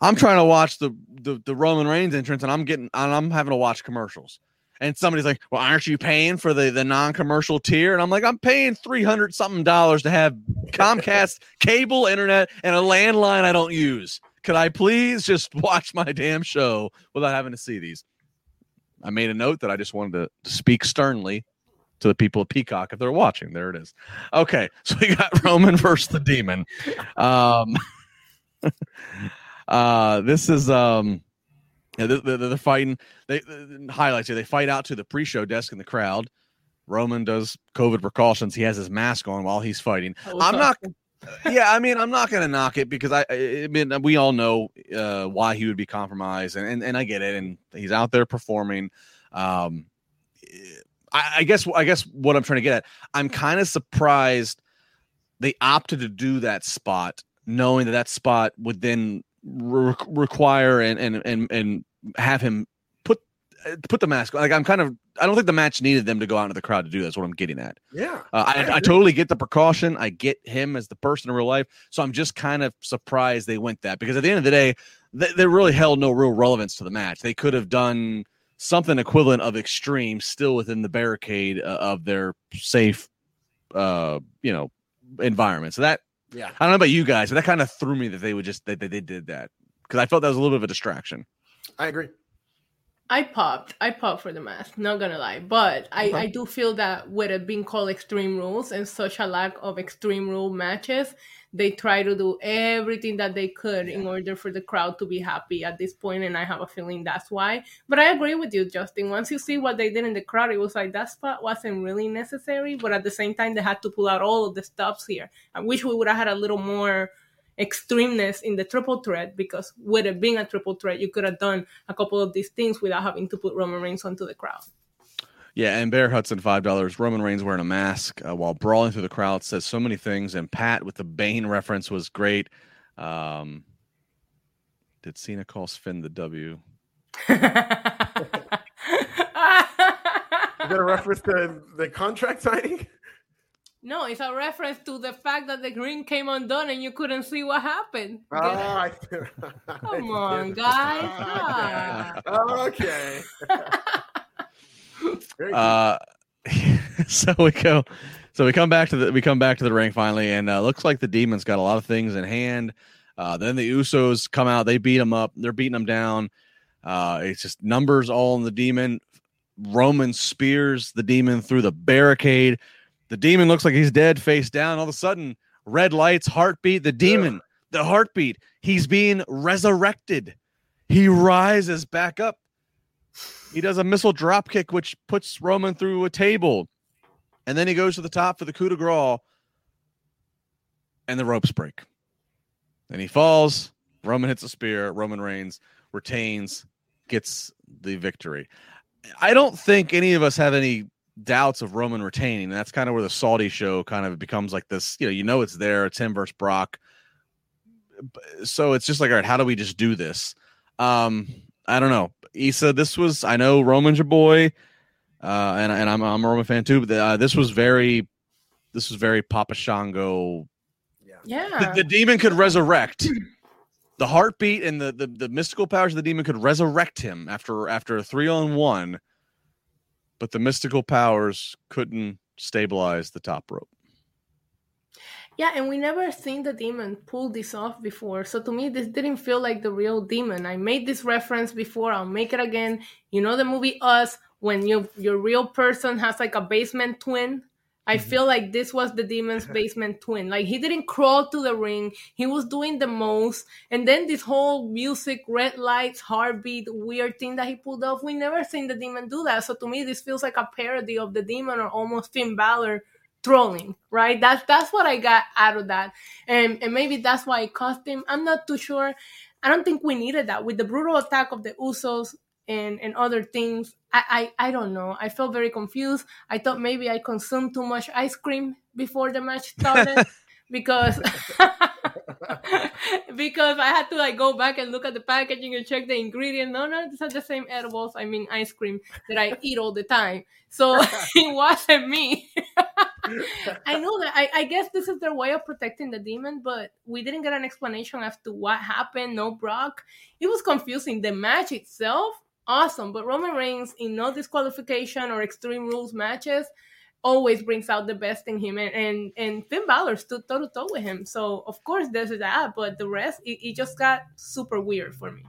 [0.00, 3.30] I'm trying to watch the, the the Roman Reigns entrance and I'm getting and I'm
[3.30, 4.38] having to watch commercials.
[4.80, 8.24] And somebody's like, "Well, aren't you paying for the the non-commercial tier?" And I'm like,
[8.24, 10.34] "I'm paying 300 something dollars to have
[10.72, 14.20] Comcast cable internet and a landline I don't use.
[14.42, 18.04] Could I please just watch my damn show without having to see these?"
[19.02, 21.44] I made a note that I just wanted to, to speak sternly
[22.00, 23.52] to the people of Peacock if they're watching.
[23.52, 23.94] There it is.
[24.32, 26.64] Okay, so we got Roman versus the Demon.
[27.16, 27.76] Um,
[29.68, 31.22] uh, this is um,
[32.00, 32.98] yeah, they're, they're fighting.
[33.28, 33.40] They
[33.90, 34.36] highlights here.
[34.36, 36.30] They fight out to the pre-show desk in the crowd.
[36.86, 38.54] Roman does COVID precautions.
[38.54, 40.14] He has his mask on while he's fighting.
[40.26, 40.76] I'm not.
[41.44, 44.32] yeah, I mean, I'm not going to knock it because I, I mean, we all
[44.32, 47.92] know uh, why he would be compromised, and, and and I get it, and he's
[47.92, 48.90] out there performing.
[49.30, 49.86] Um,
[51.12, 54.62] I, I guess I guess what I'm trying to get at, I'm kind of surprised
[55.38, 60.98] they opted to do that spot, knowing that that spot would then re- require and
[60.98, 61.84] and and and
[62.16, 62.66] have him
[63.04, 63.20] put
[63.88, 64.34] put the mask.
[64.34, 66.54] Like I'm kind of I don't think the match needed them to go out into
[66.54, 67.02] the crowd to do.
[67.02, 67.78] That's what I'm getting at.
[67.92, 69.96] Yeah, uh, I, I, I totally get the precaution.
[69.96, 73.46] I get him as the person in real life, so I'm just kind of surprised
[73.46, 74.74] they went that because at the end of the day,
[75.12, 77.20] they, they really held no real relevance to the match.
[77.20, 78.24] They could have done
[78.62, 83.08] something equivalent of extreme still within the barricade uh, of their safe
[83.74, 84.70] uh you know
[85.20, 86.00] environment so that
[86.32, 86.50] yeah.
[86.58, 88.44] I don't know about you guys but that kind of threw me that they would
[88.44, 89.50] just that they, they did that.
[89.82, 91.26] Because i felt that was a little bit of a distraction.
[91.78, 92.08] I agree.
[93.12, 93.74] I popped.
[93.80, 94.78] I popped for the mask.
[94.78, 98.70] Not gonna lie, but I, I do feel that with it being called Extreme Rules
[98.70, 101.12] and such a lack of Extreme Rule matches,
[101.52, 105.18] they try to do everything that they could in order for the crowd to be
[105.18, 107.64] happy at this point, and I have a feeling that's why.
[107.88, 109.10] But I agree with you, Justin.
[109.10, 111.82] Once you see what they did in the crowd, it was like that spot wasn't
[111.82, 114.62] really necessary, but at the same time, they had to pull out all of the
[114.62, 115.30] stops here.
[115.54, 117.10] I wish we would have had a little more
[117.58, 121.38] extremeness in the triple threat because with it being a triple threat, you could have
[121.38, 124.62] done a couple of these things without having to put Roman Reigns onto the crowd.
[125.60, 126.98] Yeah, and Bear Hudson five dollars.
[126.98, 130.34] Roman Reigns wearing a mask uh, while brawling through the crowd says so many things.
[130.34, 132.48] And Pat with the Bane reference was great.
[132.96, 133.64] Um,
[135.02, 136.58] did Cena call Finn the W?
[137.28, 138.62] Is that
[140.70, 142.86] a reference to the contract signing?
[143.82, 147.24] No, it's a reference to the fact that the ring came undone and you couldn't
[147.24, 148.20] see what happened.
[148.32, 148.92] Oh, I,
[149.68, 152.22] Come on, guys.
[152.26, 153.20] okay.
[155.52, 155.98] Uh,
[157.06, 157.84] so we go.
[158.32, 160.60] So we come back to the we come back to the ring finally, and uh,
[160.60, 162.72] looks like the demons got a lot of things in hand.
[163.18, 166.30] Uh, then the Usos come out, they beat them up, they're beating them down.
[166.82, 168.98] Uh, it's just numbers all in the demon.
[169.58, 172.58] Roman spears the demon through the barricade.
[173.08, 174.78] The demon looks like he's dead, face down.
[174.78, 175.36] All of a sudden,
[175.66, 176.82] red lights, heartbeat.
[176.82, 177.40] The demon,
[177.72, 178.38] the heartbeat.
[178.62, 180.34] He's being resurrected.
[180.88, 182.38] He rises back up.
[183.52, 186.68] He does a missile drop kick, which puts Roman through a table.
[187.46, 189.18] And then he goes to the top for the coup de grace.
[191.08, 191.82] And the ropes break.
[192.90, 193.72] And he falls.
[194.04, 194.90] Roman hits a spear.
[194.92, 195.60] Roman Reigns
[195.92, 196.64] retains,
[197.08, 198.48] gets the victory.
[199.20, 200.86] I don't think any of us have any
[201.24, 202.50] doubts of Roman retaining.
[202.50, 204.96] That's kind of where the Saudi show kind of becomes like this.
[205.00, 205.86] You know, you know it's there.
[205.86, 206.78] It's him versus Brock.
[208.44, 210.34] So it's just like, all right, how do we just do this?
[210.78, 211.28] Um,
[211.70, 212.12] I don't know.
[212.34, 214.52] Issa, this was I know Roman's your boy,
[215.22, 216.86] uh, and and I'm I'm a Roman fan too.
[216.86, 218.06] But uh, this was very,
[218.72, 220.48] this was very Papa Shango.
[221.04, 221.72] Yeah, yeah.
[221.72, 223.06] The, the demon could resurrect.
[223.98, 227.68] the heartbeat and the, the the mystical powers of the demon could resurrect him after
[227.68, 228.98] after a three on one
[230.20, 233.68] but the mystical powers couldn't stabilize the top rope.
[235.40, 238.24] Yeah, and we never seen the demon pull this off before.
[238.24, 240.44] So to me, this didn't feel like the real demon.
[240.44, 241.92] I made this reference before.
[241.92, 242.82] I'll make it again.
[243.10, 247.44] You know the movie Us when you your real person has like a basement twin
[247.86, 248.08] I mm-hmm.
[248.08, 250.28] feel like this was the demon's basement twin.
[250.28, 251.92] Like he didn't crawl to the ring.
[252.14, 253.46] He was doing the most.
[253.70, 258.04] And then this whole music, red lights, heartbeat, weird thing that he pulled off.
[258.04, 259.44] We never seen the demon do that.
[259.44, 262.84] So to me, this feels like a parody of the demon or almost Finn Balor
[263.22, 264.20] trolling, right?
[264.20, 265.92] That's that's what I got out of that.
[266.26, 268.04] And and maybe that's why it cost him.
[268.08, 268.94] I'm not too sure.
[269.42, 270.44] I don't think we needed that.
[270.44, 272.14] With the brutal attack of the Usos,
[272.50, 273.74] and and other things.
[273.92, 274.96] I, I I don't know.
[275.00, 276.04] I felt very confused.
[276.28, 280.04] I thought maybe I consumed too much ice cream before the match started
[280.50, 281.00] because
[283.16, 285.98] because I had to like go back and look at the packaging and check the
[285.98, 286.52] ingredient.
[286.52, 287.92] No, no, these are the same edibles.
[287.96, 290.24] I mean ice cream that I eat all the time.
[290.48, 290.80] So
[291.14, 292.30] it wasn't me.
[293.66, 294.12] I know that.
[294.14, 297.32] I, I guess this is their way of protecting the demon, but we didn't get
[297.32, 299.16] an explanation as to what happened.
[299.16, 299.82] No Brock.
[300.20, 301.00] It was confusing.
[301.00, 302.14] The match itself
[302.50, 302.92] awesome.
[302.92, 306.46] But Roman Reigns, in no disqualification or extreme rules matches,
[307.02, 308.58] always brings out the best in him.
[308.58, 311.06] And and, and Finn Balor stood toe to toe with him.
[311.06, 315.10] So of course there's that, but the rest it, it just got super weird for
[315.10, 315.22] me.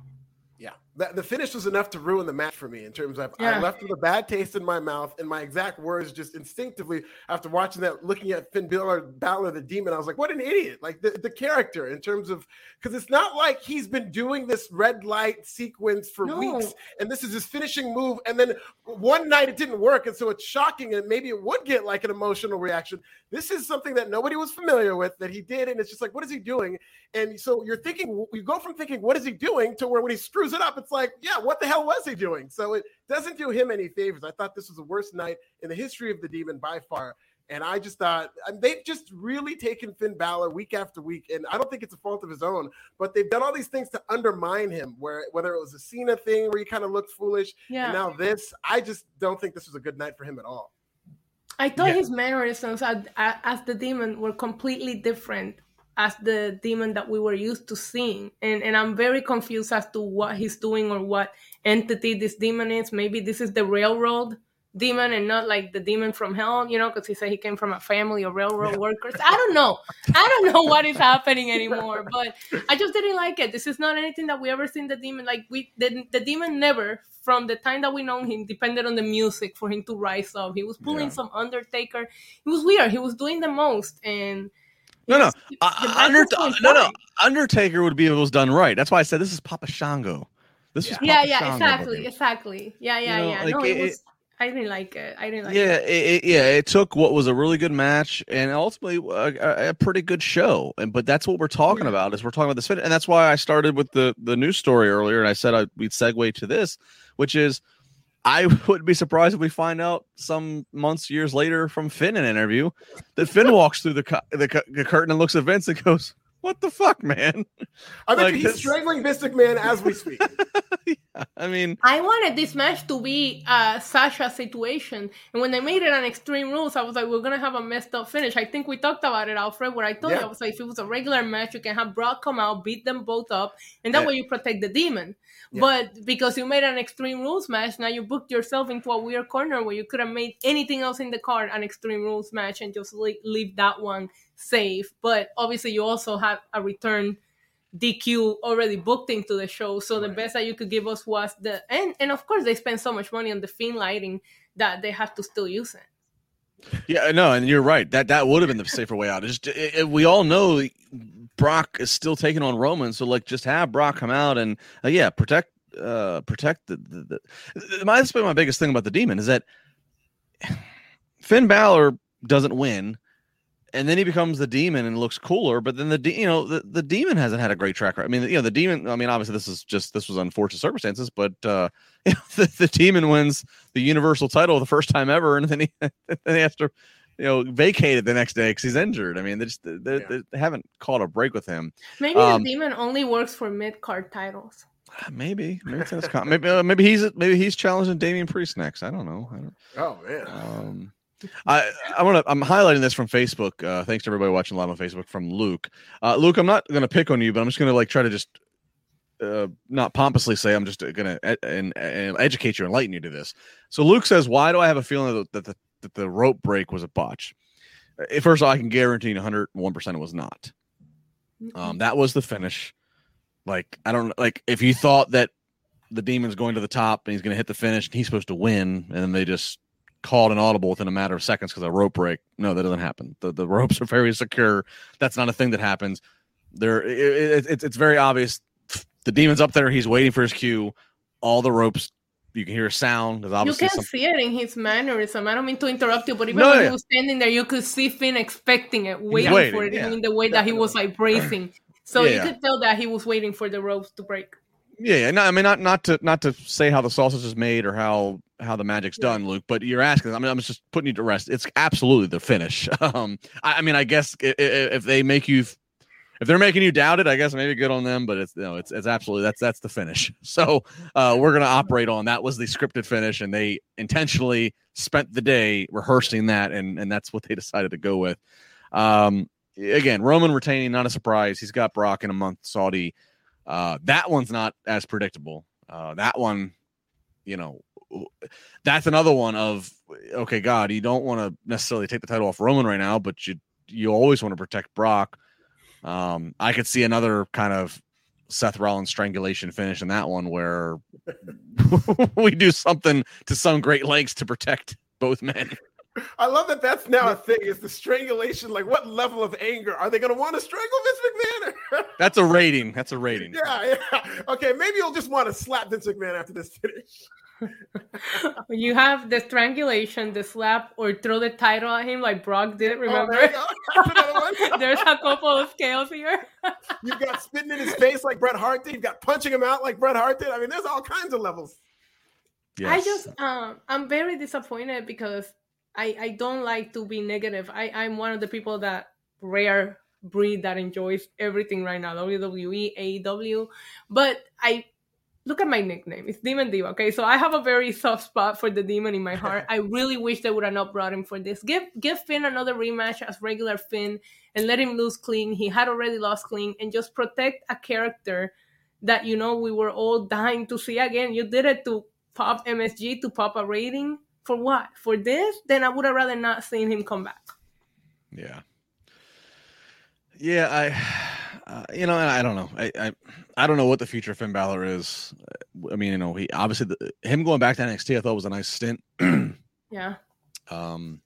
[0.97, 3.57] That the finish was enough to ruin the match for me in terms of Yeah.
[3.57, 7.03] I left with a bad taste in my mouth and my exact words just instinctively
[7.29, 10.41] after watching that, looking at Finn Balor, Balor the Demon, I was like, what an
[10.41, 10.79] idiot!
[10.81, 12.45] Like the, the character in terms of
[12.81, 16.37] because it's not like he's been doing this red light sequence for No.
[16.37, 20.15] weeks and this is his finishing move, and then one night it didn't work, and
[20.15, 22.99] so it's shocking and maybe it would get like an emotional reaction.
[23.31, 26.13] This is something that nobody was familiar with that he did, and it's just like,
[26.13, 26.77] what is he doing?
[27.13, 30.11] And so you're thinking, you go from thinking, what is he doing, to where when
[30.11, 32.49] he screws it up, it's like, yeah, what the hell was he doing?
[32.49, 34.23] So it doesn't do him any favors.
[34.25, 37.15] I thought this was the worst night in the history of the demon by far.
[37.49, 41.25] And I just thought they've just really taken Finn Balor week after week.
[41.33, 43.67] And I don't think it's a fault of his own, but they've done all these
[43.67, 46.91] things to undermine him, where whether it was a Cena thing where he kind of
[46.91, 47.85] looked foolish, Yeah.
[47.85, 50.45] and now this, I just don't think this was a good night for him at
[50.45, 50.71] all.
[51.63, 52.01] I thought Yeah.
[52.01, 55.55] his mannerisms as, as the demon were completely different
[55.97, 58.31] as the demon that we were used to seeing.
[58.41, 61.33] And, and I'm very confused as to what he's doing or what
[61.63, 62.91] entity this demon is.
[62.91, 64.37] Maybe this is the railroad
[64.77, 67.57] demon and not like the demon from hell, you know, because he said he came
[67.57, 69.13] from a family of railroad workers.
[69.23, 69.77] I don't know.
[70.15, 72.35] I don't know what is happening anymore, but
[72.69, 73.51] I just didn't like it.
[73.51, 76.59] This is not anything that we ever seen the demon like we the, the demon
[76.59, 79.95] never from the time that we know him depended on the music for him to
[79.95, 80.53] rise up.
[80.55, 81.09] He was pulling Yeah.
[81.09, 82.01] some Undertaker.
[82.03, 82.91] It was weird.
[82.91, 84.49] He was doing the most and
[85.07, 86.89] No, no, Uh, Under- was no, no.
[87.21, 88.75] Undertaker would be if it was done right.
[88.77, 90.29] That's why I said this is Papa Shango.
[90.73, 92.75] This is Yeah, Papa yeah, Shango exactly, exactly.
[92.79, 93.43] Yeah, yeah, know, yeah.
[93.43, 94.03] like, no, it, it- was.
[94.41, 95.15] I didn't like it.
[95.19, 96.23] I didn't like yeah, it.
[96.23, 96.45] it, yeah.
[96.47, 100.23] It took what was a really good match and ultimately a, a, a pretty good
[100.23, 100.73] show.
[100.77, 101.89] And but that's what we're talking Yeah.
[101.89, 104.35] about is we're talking about this fit, and that's why I started with the the
[104.35, 106.77] news story earlier, and I said I, we'd segue to this,
[107.17, 107.61] which is
[108.25, 112.23] I wouldn't be surprised if we find out some months, years later from Finn in
[112.23, 112.71] an interview
[113.15, 115.83] that Finn walks through the, cu- the, cu- the curtain and looks at Vince and
[115.83, 117.45] goes, "What the fuck, man?"
[118.07, 120.21] I bet Like he's this- strangling Mystic Man as we speak.
[120.83, 125.59] Yeah, I mean, I wanted this match to be a Sasha situation, and when they
[125.59, 128.35] made it on Extreme Rules, I was like, we're gonna have a messed up finish.
[128.35, 129.75] I think we talked about it, Alfred.
[129.75, 131.75] Where I told you, I was like, if it was a regular match, you can
[131.75, 134.07] have Brock come out, beat them both up, and that Yeah.
[134.07, 135.15] way you protect the demon.
[135.51, 135.59] Yeah.
[135.59, 139.27] But because you made an Extreme Rules match, now you booked yourself into a weird
[139.29, 142.61] corner where you could have made anything else in the card an Extreme Rules match
[142.61, 144.09] and just leave, leave that one
[144.41, 144.93] safe.
[145.01, 147.17] But obviously, you also have a return
[147.77, 149.79] DQ already booked into the show.
[149.79, 152.55] So the best that you could give us was the and and of course they
[152.55, 154.21] spent so much money on the fiend lighting
[154.57, 155.81] that they have to still use it.
[156.87, 157.89] Yeah, no, and you're right.
[157.89, 159.23] That that would have been the safer way out.
[159.23, 160.61] It's just it, it- we all know
[161.37, 164.89] Brock is still taking on Roman, so like just have Brock come out and uh,
[164.89, 167.19] yeah, protect uh protect the, the,
[167.55, 169.43] the my that's been my biggest thing about the demon is that
[171.21, 172.97] Finn Balor doesn't win
[173.73, 176.45] and then he becomes the demon and looks cooler but then the de- you know
[176.45, 178.09] the, the demon hasn't had a great track record.
[178.09, 180.59] I mean you know the demon I mean obviously this is just this was unfortunate
[180.59, 181.69] circumstances but uh
[182.05, 185.59] you know, the, the demon wins the universal title the first time ever and then
[185.61, 185.91] he then
[186.25, 186.69] he has to
[187.17, 189.97] you know vacate it the next day because he's injured i mean they just they,
[190.09, 190.19] Yeah.
[190.31, 193.81] they haven't caught a break with him Maybe Um, the demon only works for mid
[193.81, 194.65] card titles.
[195.11, 198.89] Maybe maybe that's con- maybe uh, maybe he's maybe he's challenging Damian Priest next i
[198.91, 200.27] don't know i don't Oh man.
[200.27, 200.91] um
[201.45, 203.63] I I want to I'm highlighting this from Facebook.
[203.63, 205.69] Uh, thanks to everybody watching live on Facebook from Luke.
[206.01, 207.89] Uh, Luke, I'm not going to pick on you, but I'm just going to like
[207.89, 208.29] try to just
[209.21, 213.09] uh, not pompously say I'm just going to and, and educate you, enlighten you to
[213.09, 213.33] this.
[213.69, 216.09] So Luke says, "Why do I have a feeling that the, that the, that the
[216.09, 217.33] rope break was a botch?"
[217.99, 220.51] Uh, First of all, I can guarantee 101 percent it was not.
[221.55, 222.73] Um, that was the finish.
[223.45, 225.31] Like I don't like if you thought that
[225.89, 228.05] the demon's going to the top and he's going to hit the finish and he's
[228.05, 229.59] supposed to win, and then they just
[230.01, 232.19] called an audible within a matter of seconds because a rope break.
[232.37, 233.15] No, that doesn't happen.
[233.19, 234.65] The the ropes are very secure.
[234.99, 236.01] That's not a thing that happens.
[236.53, 238.41] There, it, it, it's it's very obvious.
[239.05, 239.69] The demon's up there.
[239.69, 240.73] He's waiting for his cue.
[241.21, 241.91] All the ropes.
[242.33, 243.25] You can hear a sound.
[243.25, 245.27] There's You can some, see it in his mannerism.
[245.27, 246.65] I don't mean to interrupt you, but even No, when yeah.
[246.67, 249.89] he was standing there, you could see Finn expecting it, waiting, waiting, for it, yeah.
[249.89, 251.51] in the way that he was like bracing.
[251.83, 254.35] So Yeah, you could tell that he was waiting for the ropes to break.
[254.79, 255.11] Yeah, yeah.
[255.11, 257.73] No, I mean not not to not to say how the sausage is made or
[257.73, 259.43] how how the magic's done, Luke.
[259.47, 260.13] But you're asking.
[260.15, 261.29] I mean, I'm just putting you to rest.
[261.29, 262.67] It's absolutely the finish.
[262.81, 266.63] Um, I, I mean, I guess i- i- if they make you, if they're making
[266.63, 268.05] you doubt it, I guess maybe good on them.
[268.05, 270.11] But it's no, it's it's absolutely that's that's the finish.
[270.23, 270.63] So
[270.95, 275.21] uh, we're gonna operate on that was the scripted finish, and they intentionally spent the
[275.21, 278.17] day rehearsing that, and and that's what they decided to go with.
[278.71, 281.39] Um, again, Roman retaining, not a surprise.
[281.39, 282.39] He's got Brock in a month.
[282.41, 282.93] Saudi.
[283.45, 285.45] Uh, that one's not as predictable.
[285.67, 286.53] Uh, that one,
[287.25, 287.61] you know,
[288.63, 289.71] that's another one of
[290.13, 293.27] okay, God, you don't want to necessarily take the title off Roman right now, but
[293.27, 293.35] you
[293.67, 295.17] you always want to protect Brock.
[295.83, 297.81] Um, I could see another kind of
[298.29, 300.77] Seth Rollins strangulation finish in that one where
[302.15, 305.51] we do something to some great lengths to protect both men.
[306.17, 307.39] I love that that's now a thing.
[307.41, 310.77] Is the strangulation like what level of anger are they going to want to strangle
[310.85, 311.85] Vince McMahon?
[311.99, 312.71] that's a rating.
[312.71, 313.33] That's a rating.
[313.33, 314.21] Yeah, yeah.
[314.29, 317.07] Okay, maybe you'll just want to slap Vince McMahon after this finish.
[318.49, 322.73] You have the strangulation, the slap, or throw the title at him like Brock did.
[322.73, 323.17] Oh, remember?
[323.75, 326.25] Oh, There's a couple of scales here.
[326.83, 328.73] You've got spitting in his face like Bret Hart did.
[328.73, 330.29] You've got punching him out like Bret Hart did.
[330.29, 331.55] I mean, there's all kinds of levels.
[332.59, 332.69] Yes.
[332.69, 335.31] I just, um, I'm very disappointed because
[335.75, 337.49] I, I don't like to be negative.
[337.51, 338.87] I, I'm one of the people that
[339.21, 343.47] rare breed that enjoys everything right now WWE, AEW.
[343.89, 344.65] But I
[345.25, 346.05] look at my nickname.
[346.07, 346.69] It's Demon Diva.
[346.69, 349.45] Okay, so I have a very soft spot for the demon in my heart.
[349.49, 351.43] I really wish they would have not brought him for this.
[351.43, 353.99] Give give Finn another rematch as regular Finn
[354.35, 355.33] and let him lose clean.
[355.33, 358.33] He had already lost clean and just protect a character
[358.81, 361.13] that you know we were all dying to see again.
[361.13, 364.69] You did it to pop MSG to pop a rating for what?
[364.75, 365.37] For this?
[365.47, 367.21] Then I would have rather not seen him come back.
[368.11, 368.41] Yeah.
[370.17, 370.67] Yeah, I,
[371.47, 372.49] uh, you know, I don't know.
[372.55, 372.91] I, I,
[373.37, 375.13] I don't know what the future of Finn Balor is.
[375.71, 378.25] I mean, you know, he obviously the, him going back to NXT, I thought was
[378.25, 378.83] a nice stint.
[379.71, 379.95] yeah.
[380.49, 381.01] Um,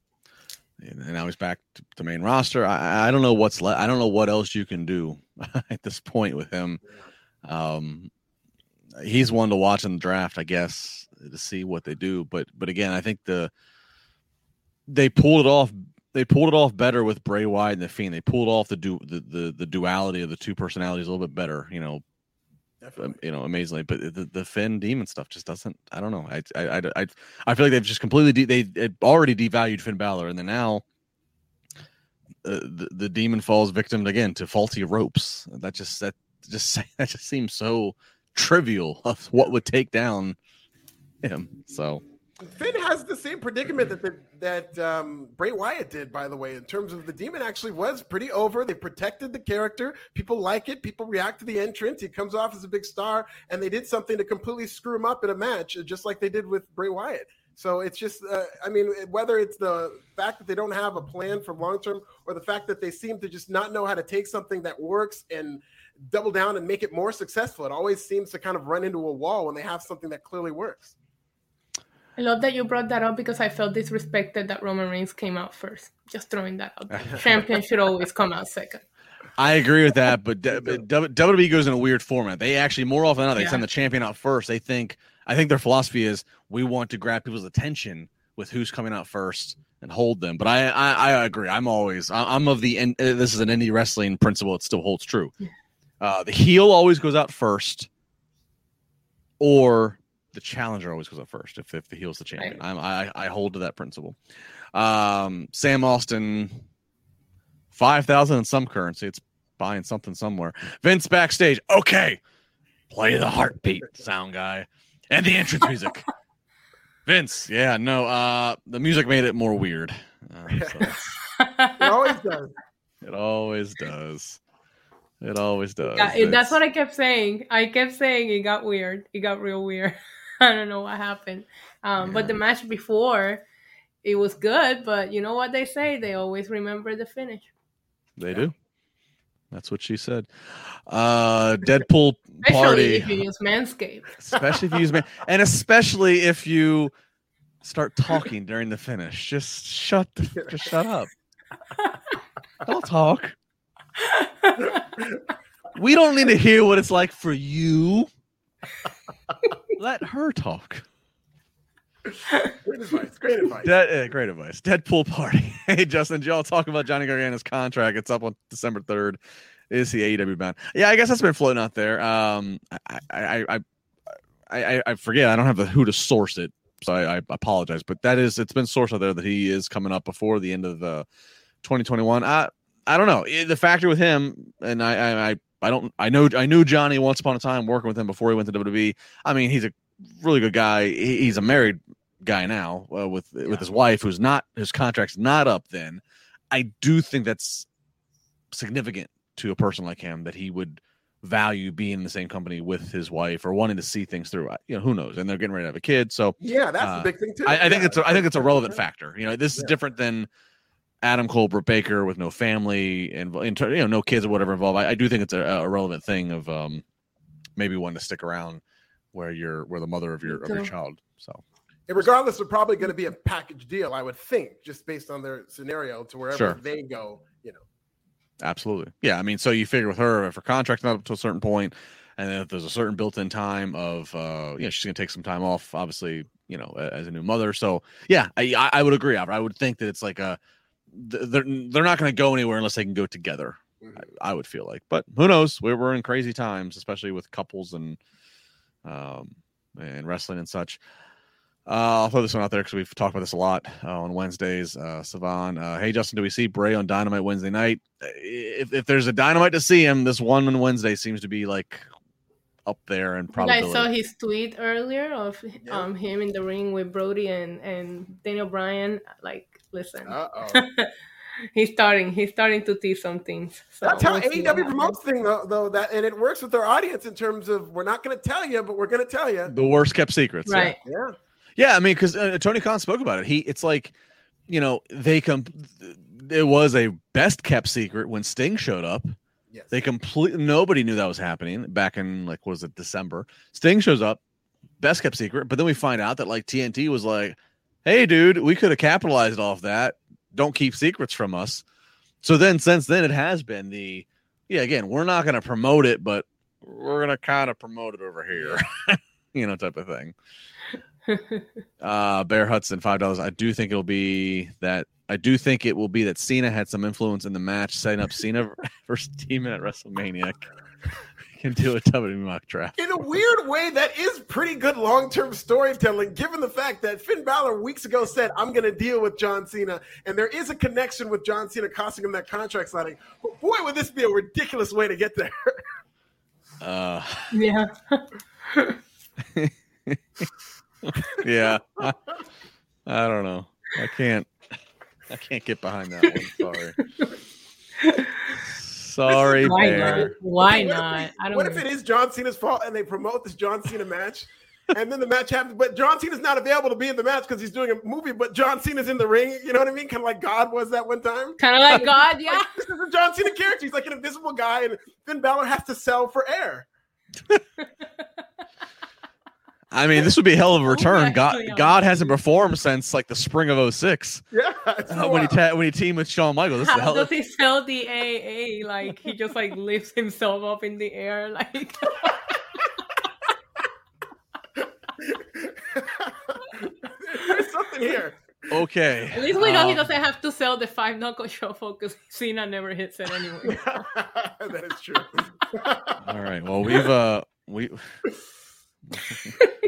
[0.79, 2.65] and now he's back to the main roster.
[2.65, 3.79] I, I don't know what's left.
[3.79, 5.17] I don't know what else you can do
[5.69, 6.79] at this point with him.
[7.47, 8.11] Um,
[9.03, 12.25] he's one to watch in the draft, I guess to see what they do.
[12.25, 13.51] But but again, I think the
[14.87, 15.71] they pulled it off.
[16.15, 18.13] They pulled it off better with Bray Wyatt and the Fiend.
[18.13, 21.27] They pulled off the du- the, the the duality of the two personalities a little
[21.27, 21.67] bit better.
[21.69, 21.99] You know,
[22.81, 23.15] Definitely.
[23.21, 23.83] you know, amazingly.
[23.83, 25.77] But the, the Finn demon stuff just doesn't.
[25.91, 26.25] I don't know.
[26.31, 27.05] I I I
[27.47, 30.81] I feel like they've just completely de- they already devalued Finn Balor, and then now.
[32.45, 35.47] Uh, the, the demon falls victim again to faulty ropes.
[35.51, 36.15] That just that
[36.49, 37.93] just that just seems so
[38.35, 40.37] trivial of what would take down
[41.23, 41.49] him.
[41.65, 42.03] So
[42.43, 46.55] Finn has the same predicament that the, that um, Bray Wyatt did, by the way,
[46.55, 48.65] in terms of the demon actually was pretty over.
[48.65, 49.95] They protected the character.
[50.15, 50.83] People like it.
[50.83, 52.01] People react to the entrance.
[52.01, 55.05] He comes off as a big star, and they did something to completely screw him
[55.05, 57.27] up in a match, just like they did with Bray Wyatt.
[57.55, 61.01] So it's just, uh, I mean, whether it's the fact that they don't have a
[61.01, 63.95] plan for long term or the fact that they seem to just not know how
[63.95, 65.61] to take something that works and
[66.09, 68.97] double down and make it more successful, it always seems to kind of run into
[69.07, 70.97] a wall when they have something that clearly works.
[72.17, 75.37] I love that you brought that up because I felt disrespected that Roman Reigns came
[75.37, 75.91] out first.
[76.07, 76.89] Just throwing that out.
[76.89, 77.01] There.
[77.19, 78.81] Champion should always come out second.
[79.37, 82.39] I agree with that, but, WWE goes in a weird format.
[82.39, 83.49] They actually more often than not they yeah.
[83.49, 84.47] send the champion out first.
[84.47, 84.97] They think
[85.27, 88.07] I think their philosophy is we want to grab people's attention
[88.37, 90.37] with who's coming out first and hold them.
[90.37, 91.49] But I I, I agree.
[91.49, 94.55] I'm always I'm of the uh, this is an indie wrestling principle.
[94.55, 95.31] It still holds true.
[95.99, 97.89] Uh, the heel always goes out first,
[99.39, 99.99] or
[100.35, 102.59] the challenger always goes up first if, if the heel's the champion.
[102.59, 102.77] Right.
[102.77, 104.15] I, I hold to that principle.
[104.73, 106.51] Um, Sam Austin,
[107.71, 109.07] five thousand in some currency.
[109.07, 109.19] It's
[109.57, 110.53] buying something somewhere.
[110.83, 111.59] Vince backstage.
[111.69, 112.21] Okay,
[112.91, 114.67] play the heartbeat sound guy
[115.09, 116.03] and the entrance music.
[117.05, 119.93] Vince, yeah, no, uh, the music made it more weird.
[120.33, 120.79] Uh, so
[121.39, 122.49] it always does.
[123.05, 124.39] It always does.
[125.21, 125.97] It always does.
[125.97, 127.45] Yeah, that's what I kept saying.
[127.49, 129.07] I kept saying it got weird.
[129.13, 129.95] It got real weird.
[130.39, 131.45] I don't know what happened.
[131.83, 132.13] Um, yeah.
[132.13, 133.43] But the match before,
[134.03, 134.83] it was good.
[134.85, 135.97] But you know what they say?
[135.97, 137.43] They always remember the finish.
[138.17, 138.35] They yeah.
[138.35, 138.53] do.
[139.51, 140.27] That's what she said.
[140.87, 142.15] Uh, Deadpool
[142.45, 142.95] especially party.
[142.95, 144.03] if you use Manscaped.
[144.19, 146.89] especially if you use man, and especially if you
[147.63, 149.29] start talking during the finish.
[149.29, 150.07] Just shut.
[150.15, 151.07] The, just shut up.
[152.67, 153.31] Don't talk.
[155.79, 158.07] we don't need to hear what it's like for you.
[159.79, 160.83] Let her talk.
[162.03, 163.17] Great advice.
[163.17, 163.65] Great advice.
[163.65, 164.61] De- uh, great advice.
[164.61, 165.53] Deadpool party.
[165.67, 167.97] hey, Justin, did y'all talk about Johnny Gargano's contract?
[167.97, 169.15] It's up on December 3rd.
[169.71, 170.55] Is he AEW bound?
[170.75, 171.99] Yeah, I guess that's been floating out there.
[171.99, 172.59] Um,
[172.89, 173.59] I, I, I,
[174.51, 175.29] I, I forget.
[175.29, 176.53] I don't have the who to source it,
[176.83, 177.81] so I, I apologize.
[177.81, 180.53] But that is, it's been sourced out there that he is coming up before the
[180.53, 181.05] end of the
[181.63, 182.23] 2021.
[182.23, 182.49] I,
[182.85, 185.93] I don't know the factor with him, and I, I, I don't.
[185.97, 186.29] I know.
[186.35, 188.95] I knew Johnny once upon a time working with him before he went to WWE.
[189.23, 189.71] I mean, he's a
[190.21, 190.89] really good guy.
[190.89, 191.79] He's a married
[192.23, 193.47] guy now uh, with yeah.
[193.47, 195.67] with his wife, who's not his contract's not up.
[195.69, 196.01] Then
[196.51, 197.65] I do think that's
[198.51, 200.79] significant to a person like him that he would
[201.23, 204.49] value being in the same company with his wife or wanting to see things through.
[204.67, 205.17] You know, who knows?
[205.17, 207.33] And they're getting ready to have a kid, so yeah, that's uh, the big thing
[207.35, 207.45] too.
[207.47, 209.15] I, I yeah, think it's a, I think it's a relevant factor.
[209.17, 210.27] You know, this is different than
[211.05, 214.79] Adam Cole, Britt Baker with no family and you know no kids or whatever involved.
[214.79, 216.83] I, I do think it's a, a relevant thing of um
[217.55, 218.61] maybe one to stick around
[219.11, 220.99] where you're where the mother of your of your child.
[221.17, 221.31] So
[221.87, 225.09] And regardless, they're probably going to be a package deal, I would think, just based
[225.11, 226.53] on their scenario to wherever Sure.
[226.55, 227.21] they go.
[227.43, 227.59] You know,
[228.41, 229.19] absolutely, yeah.
[229.19, 231.39] I mean, so you figure with her if her contract's not up to a certain
[231.39, 231.75] point,
[232.17, 235.11] and then if there's a certain built-in time of uh, you know she's gonna take
[235.11, 237.53] some time off, obviously, you know, as a new mother.
[237.53, 239.15] So yeah, I I I would agree.
[239.15, 240.39] I would think that it's like a th-
[240.95, 243.55] they're they're not going to go anywhere unless they can go together.
[243.83, 243.97] Mhm.
[244.21, 245.61] I, I would feel like, but who knows?
[245.61, 247.97] We're we're in crazy times, especially with couples and
[248.83, 249.35] um
[249.79, 250.79] and wrestling and such.
[251.67, 253.99] Uh, I'll throw this one out there because we've talked about this a lot uh,
[254.01, 254.77] on Wednesdays.
[254.77, 257.81] Uh, Savan, uh, hey Justin, do we see Bray on Dynamite Wednesday night?
[258.03, 261.27] Uh, If if there's a Dynamite to see him, this one on Wednesday seems to
[261.27, 261.79] be like
[262.67, 263.55] up there and probably.
[263.55, 265.71] I saw his tweet earlier of Yeah.
[265.79, 269.01] um him in the ring with Brody and and Daniel Bryan.
[269.23, 270.67] Like, listen, uh oh.
[271.53, 272.11] he's starting.
[272.11, 273.61] He's starting to tease some things.
[273.69, 275.69] So That's how we'll see what AEW promotes thing though, though.
[275.69, 278.45] That and it works with their audience in terms of we're not going to tell
[278.45, 279.47] you, but we're going to tell you.
[279.49, 280.51] the worst kept secrets.
[280.51, 280.57] yeah.
[280.57, 280.77] Right.
[280.85, 281.11] Yeah.
[281.55, 283.25] Yeah, I mean, because uh, Tony Khan spoke about it.
[283.25, 283.93] He, it's like,
[284.47, 285.45] you know, they come.
[286.29, 289.07] It was a best kept secret when Sting showed up.
[289.51, 289.65] Yes.
[289.69, 293.25] They completely nobody knew that was happening back in like what was it December.
[293.53, 294.21] Sting shows up,
[294.81, 297.37] best kept secret, but then we find out that like TNT was like,
[297.85, 299.95] "Hey, dude, we could have capitalized off that.
[300.33, 301.63] Don't keep secrets from us."
[302.21, 304.05] So then, since then, it has been the
[304.49, 304.61] yeah.
[304.61, 306.25] Again, we're not going to promote it, but
[306.61, 308.59] we're going to kind of promote it over here,
[309.33, 310.13] you know, type of thing.
[311.79, 313.19] Uh, Bear Hudson, five dollars.
[313.19, 314.87] I do think it'll be that.
[315.07, 317.99] I do think it will be that Cena had some influence in the match, setting
[317.99, 318.49] up Cena
[318.87, 320.33] versus Demon at WrestleMania.
[321.39, 322.79] Can do a WWE mock draft.
[322.79, 327.23] In a weird way, that is pretty good long-term storytelling, given the fact that Finn
[327.23, 330.55] Balor weeks ago said, "I'm going to deal with John Cena," and there is a
[330.55, 332.97] connection with John Cena costing him that contract signing.
[333.21, 335.31] But boy, would this be a ridiculous way to get there.
[336.61, 337.65] Uh, yeah.
[341.25, 341.93] yeah, I,
[342.87, 343.45] I don't know.
[343.79, 344.27] I can't.
[345.09, 346.53] I can't get behind that one.
[346.53, 348.05] Sorry.
[348.95, 349.97] Sorry, Why Bear.
[349.97, 350.11] not?
[350.21, 350.99] Why What if not?
[351.01, 351.35] it- I don't.
[351.37, 354.25] What if it is John Cena's fault and they promote this John Cena match?
[354.75, 357.27] And then the match happens, but John Cena's not available to be in the match
[357.27, 358.13] because he's doing a movie.
[358.13, 359.37] But John Cena's in the ring.
[359.45, 359.87] You know what I mean?
[359.87, 361.37] Kind of like God was that one time.
[361.37, 362.31] Kind of like God, yeah.
[362.31, 363.63] Like, this is a John Cena character.
[363.63, 364.75] He's like an invisible guy, and
[365.05, 366.65] Finn Balor has to sell for air.
[369.75, 371.11] I mean, this would be a hell of a return.
[371.13, 374.23] God, God hasn't performed since like the spring of 06.
[374.31, 375.49] Yeah, Uh, when he while.
[375.49, 376.61] ta- when he teamed with Shawn Michaels.
[376.61, 378.65] This is How hell does he sell the AA?
[378.67, 381.75] Like he just like lifts himself up in the air, like
[387.27, 388.13] There's something here.
[388.51, 389.09] okay.
[389.13, 391.95] at least we know he Um, doesn't have to sell the five knuckle shuffle because
[392.09, 393.57] Cena never hits it anyway.
[393.95, 394.95] that is true.
[396.07, 396.43] All right.
[396.43, 397.69] Well, we've uh we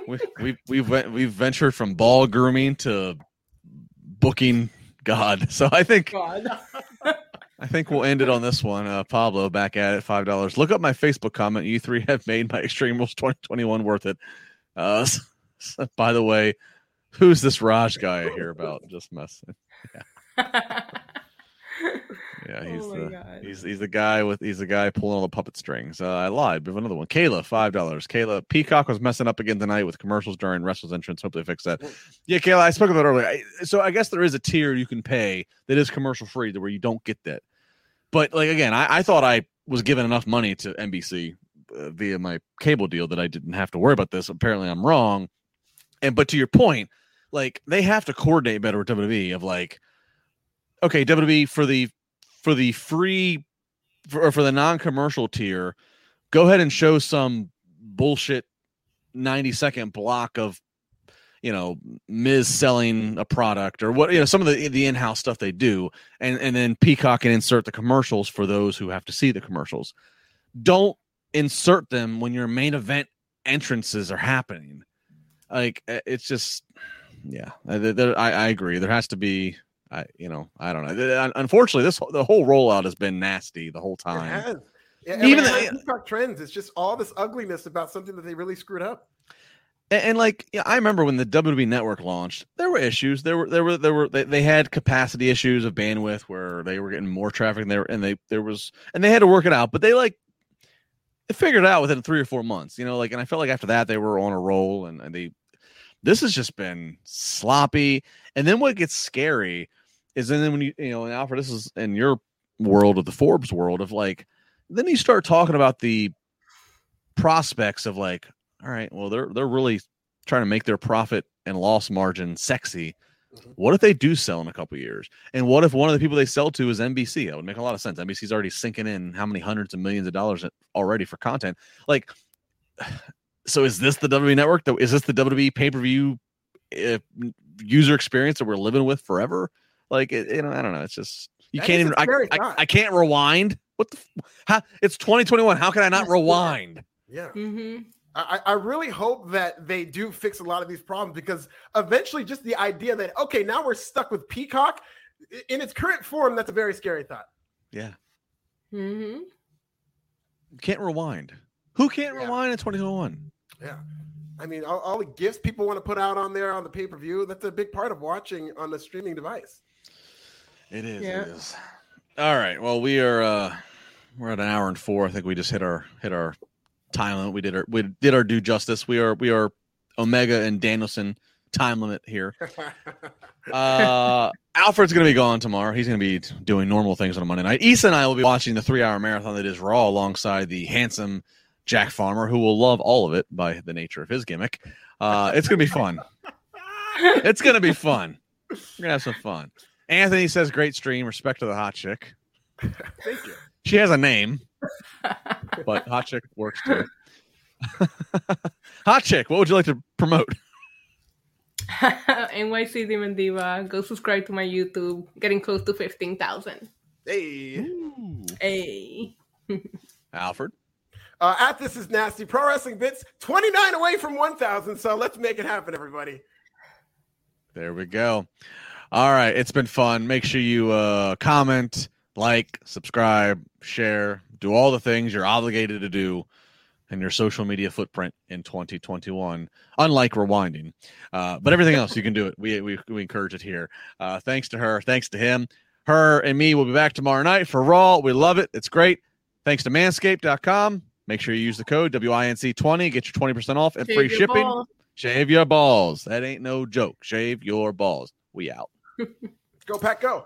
[0.07, 3.17] we we we've went, we've ventured from ball grooming to
[4.19, 4.69] booking
[5.03, 5.51] God.
[5.51, 6.45] So I think God.
[7.59, 8.85] I think we'll end it on this one.
[8.85, 10.57] Uh, Pablo back at it, five dollars.
[10.57, 11.65] Look up my Facebook comment.
[11.65, 14.17] You three have made my Extreme Rules 2021 worth it.
[14.75, 15.19] Uh, s-
[15.59, 16.53] s- by the way,
[17.13, 18.83] who's this Raj guy I hear about?
[18.89, 19.55] Just messing.
[20.37, 20.81] Yeah,
[22.47, 23.39] he's Oh the God.
[23.41, 26.01] he's he's the guy with he's the guy pulling all the puppet strings.
[26.01, 26.65] Uh, I lied.
[26.65, 27.07] We have another one.
[27.07, 28.07] Kayla, five dollars.
[28.07, 31.21] Kayla, Peacock was messing up again tonight with commercials during Wrestle's entrance.
[31.21, 31.81] Hope they fix that.
[32.25, 33.25] Yeah, Kayla, I spoke about it earlier.
[33.25, 36.51] I, so I guess there is a tier you can pay that is commercial free
[36.51, 37.43] to where you don't get that.
[38.11, 41.35] But like again, I, I thought I was given enough money to NBC
[41.75, 44.29] uh, via my cable deal that I didn't have to worry about this.
[44.29, 45.27] Apparently, I'm wrong.
[46.01, 46.89] And but to your point,
[47.31, 49.79] like they have to coordinate better with WWE of like,
[50.81, 51.89] okay, WWE for the
[52.47, 53.43] for the free
[54.07, 55.75] for, or for the non-commercial tier,
[56.31, 58.45] go ahead and show some bullshit
[59.13, 60.61] 90 second block of
[61.41, 61.75] you know
[62.07, 65.51] Miz selling a product or what you know some of the the in-house stuff they
[65.51, 65.89] do
[66.21, 69.41] and and then Peacock can insert the commercials for those who have to see the
[69.41, 69.93] commercials.
[70.63, 70.95] Don't
[71.33, 73.09] insert them when your main event
[73.45, 74.83] entrances are happening.
[75.51, 76.63] Like uh, it's just
[77.25, 78.79] yeah, I I agree.
[78.79, 79.57] There has to be
[79.91, 81.31] I you know I don't know.
[81.35, 84.41] Unfortunately, this the whole rollout has been nasty the whole It time.
[84.41, 84.57] has.
[85.05, 88.55] Yeah, Even the- TikTok trends, it's just all this ugliness about something that they really
[88.55, 89.07] screwed up.
[89.89, 93.23] And, and like yeah, I remember when the WWE network launched, there were issues.
[93.23, 96.79] There were there were there were they, they had capacity issues of bandwidth where they
[96.79, 99.45] were getting more traffic and they and they there was and they had to work
[99.45, 100.17] it out, but they like
[101.29, 103.39] they figured it out within three or four months, you know, like and I felt
[103.39, 105.31] like after that they were on a roll and, and they
[106.03, 108.03] this has just been sloppy.
[108.35, 109.69] And then what gets scary
[110.17, 112.19] is then when you you know, and Alfred, this is in your
[112.59, 114.25] world of the Forbes world of like
[114.69, 116.11] then you start talking about the
[117.15, 118.27] prospects of like,
[118.63, 119.79] all right, well, they're they're really
[120.25, 122.95] trying to make their profit and loss margin sexy.
[123.35, 123.53] Mhm.
[123.55, 125.07] What if they do sell in a couple years?
[125.35, 127.27] And what if one of the people they sell to is NBC?
[127.27, 127.99] That would make a lot of sense.
[127.99, 130.43] NBC's already sinking in how many hundreds of millions of dollars
[130.73, 131.57] already for content.
[131.87, 132.11] Like,
[133.45, 134.63] so is this the WWE network?
[134.63, 136.19] Though, is this the WWE pay per view
[136.75, 136.97] uh,
[137.61, 139.51] user experience that we're living with forever?
[139.89, 140.81] Like, it, you know, I don't know.
[140.81, 141.93] It's just you That can't even.
[141.93, 142.55] a I, scary I.
[142.59, 143.57] I can't rewind.
[143.77, 143.97] What the?
[144.47, 145.57] How, it's 2021.
[145.57, 146.13] How can I not Yes, yeah.
[146.13, 146.83] rewind?
[147.07, 147.27] Yeah.
[147.29, 147.77] hmm
[148.15, 152.23] I, I really hope that they do fix a lot of these problems because eventually,
[152.23, 154.81] just the idea that okay, now we're stuck with Peacock
[155.49, 157.25] in its current form, that's a very scary thought.
[157.71, 157.93] Yeah,
[158.73, 159.19] Mm-hmm.
[160.61, 161.33] can't rewind.
[161.73, 162.23] Who can't Yeah.
[162.23, 163.31] rewind in 2021?
[163.61, 163.77] Yeah,
[164.39, 166.69] I mean, all, all the gifts people want to put out on there on the
[166.69, 169.61] pay per view, that's a big part of watching on the streaming device.
[170.71, 171.03] It is.
[171.03, 171.21] Yeah.
[171.21, 171.55] It is.
[172.17, 172.61] All right.
[172.61, 173.21] Well, we are.
[173.21, 173.55] uh
[174.17, 175.05] We're at an hour and four.
[175.05, 176.35] I think we just hit our hit our
[176.91, 177.33] time limit.
[177.33, 178.87] We did our we did our due justice.
[178.87, 179.51] We are we are
[179.99, 181.17] Omega and Danielson
[181.51, 182.33] time limit here.
[183.49, 185.73] Uh Alfred's gonna be gone tomorrow.
[185.73, 187.61] He's gonna be doing normal things on a Monday night.
[187.61, 190.65] Issa and I will be watching the three hour marathon that is Raw alongside the
[190.65, 191.23] handsome
[191.65, 194.59] Jack Farmer, who will love all of it by the nature of his gimmick.
[194.99, 195.99] Uh, it's gonna be fun.
[196.99, 198.17] It's gonna be fun.
[198.49, 199.49] We're gonna have some fun.
[199.89, 201.05] Anthony says, "Great stream.
[201.05, 202.13] Respect to the hot chick.
[202.61, 203.33] Thank you.
[203.65, 204.39] She has a name,
[205.65, 206.85] but hot chick works too."
[208.85, 209.29] hot chick.
[209.29, 210.27] What would you like to promote?
[211.69, 213.65] NYC Demon Diva.
[213.67, 215.07] Go subscribe to my YouTube.
[215.19, 216.69] Getting close to 15,000.
[217.05, 217.65] Hey.
[218.39, 219.15] Hey.
[220.13, 220.51] Alfred.
[221.19, 225.39] Uh, at this is nasty pro wrestling bits 29 away from 1000 so let's make
[225.39, 226.21] it happen everybody
[227.55, 228.27] There we go.
[228.91, 230.07] All right, it's been fun.
[230.07, 235.89] Make sure you uh, comment, like, subscribe, share, do all the things you're obligated to
[235.89, 236.25] do
[236.89, 239.49] in your social media footprint in 2021.
[239.77, 240.71] Unlike rewinding,
[241.11, 242.35] uh, but everything else you can do it.
[242.37, 243.69] We we, we encourage it here.
[243.99, 244.81] Uh, thanks to her.
[244.81, 245.47] Thanks to him.
[245.85, 247.99] Her and me will be back tomorrow night for Raw.
[247.99, 248.49] We love it.
[248.53, 248.99] It's great.
[249.45, 250.81] Thanks to Manscaped.com.
[251.07, 252.91] Make sure you use the code WINC20.
[252.91, 254.43] Get your 20% off and Shave free shipping.
[254.43, 254.67] balls.
[254.95, 256.03] Shave your balls.
[256.03, 256.97] That ain't no joke.
[257.03, 258.11] Shave your balls.
[258.33, 258.69] We out.
[259.65, 260.25] Go pack go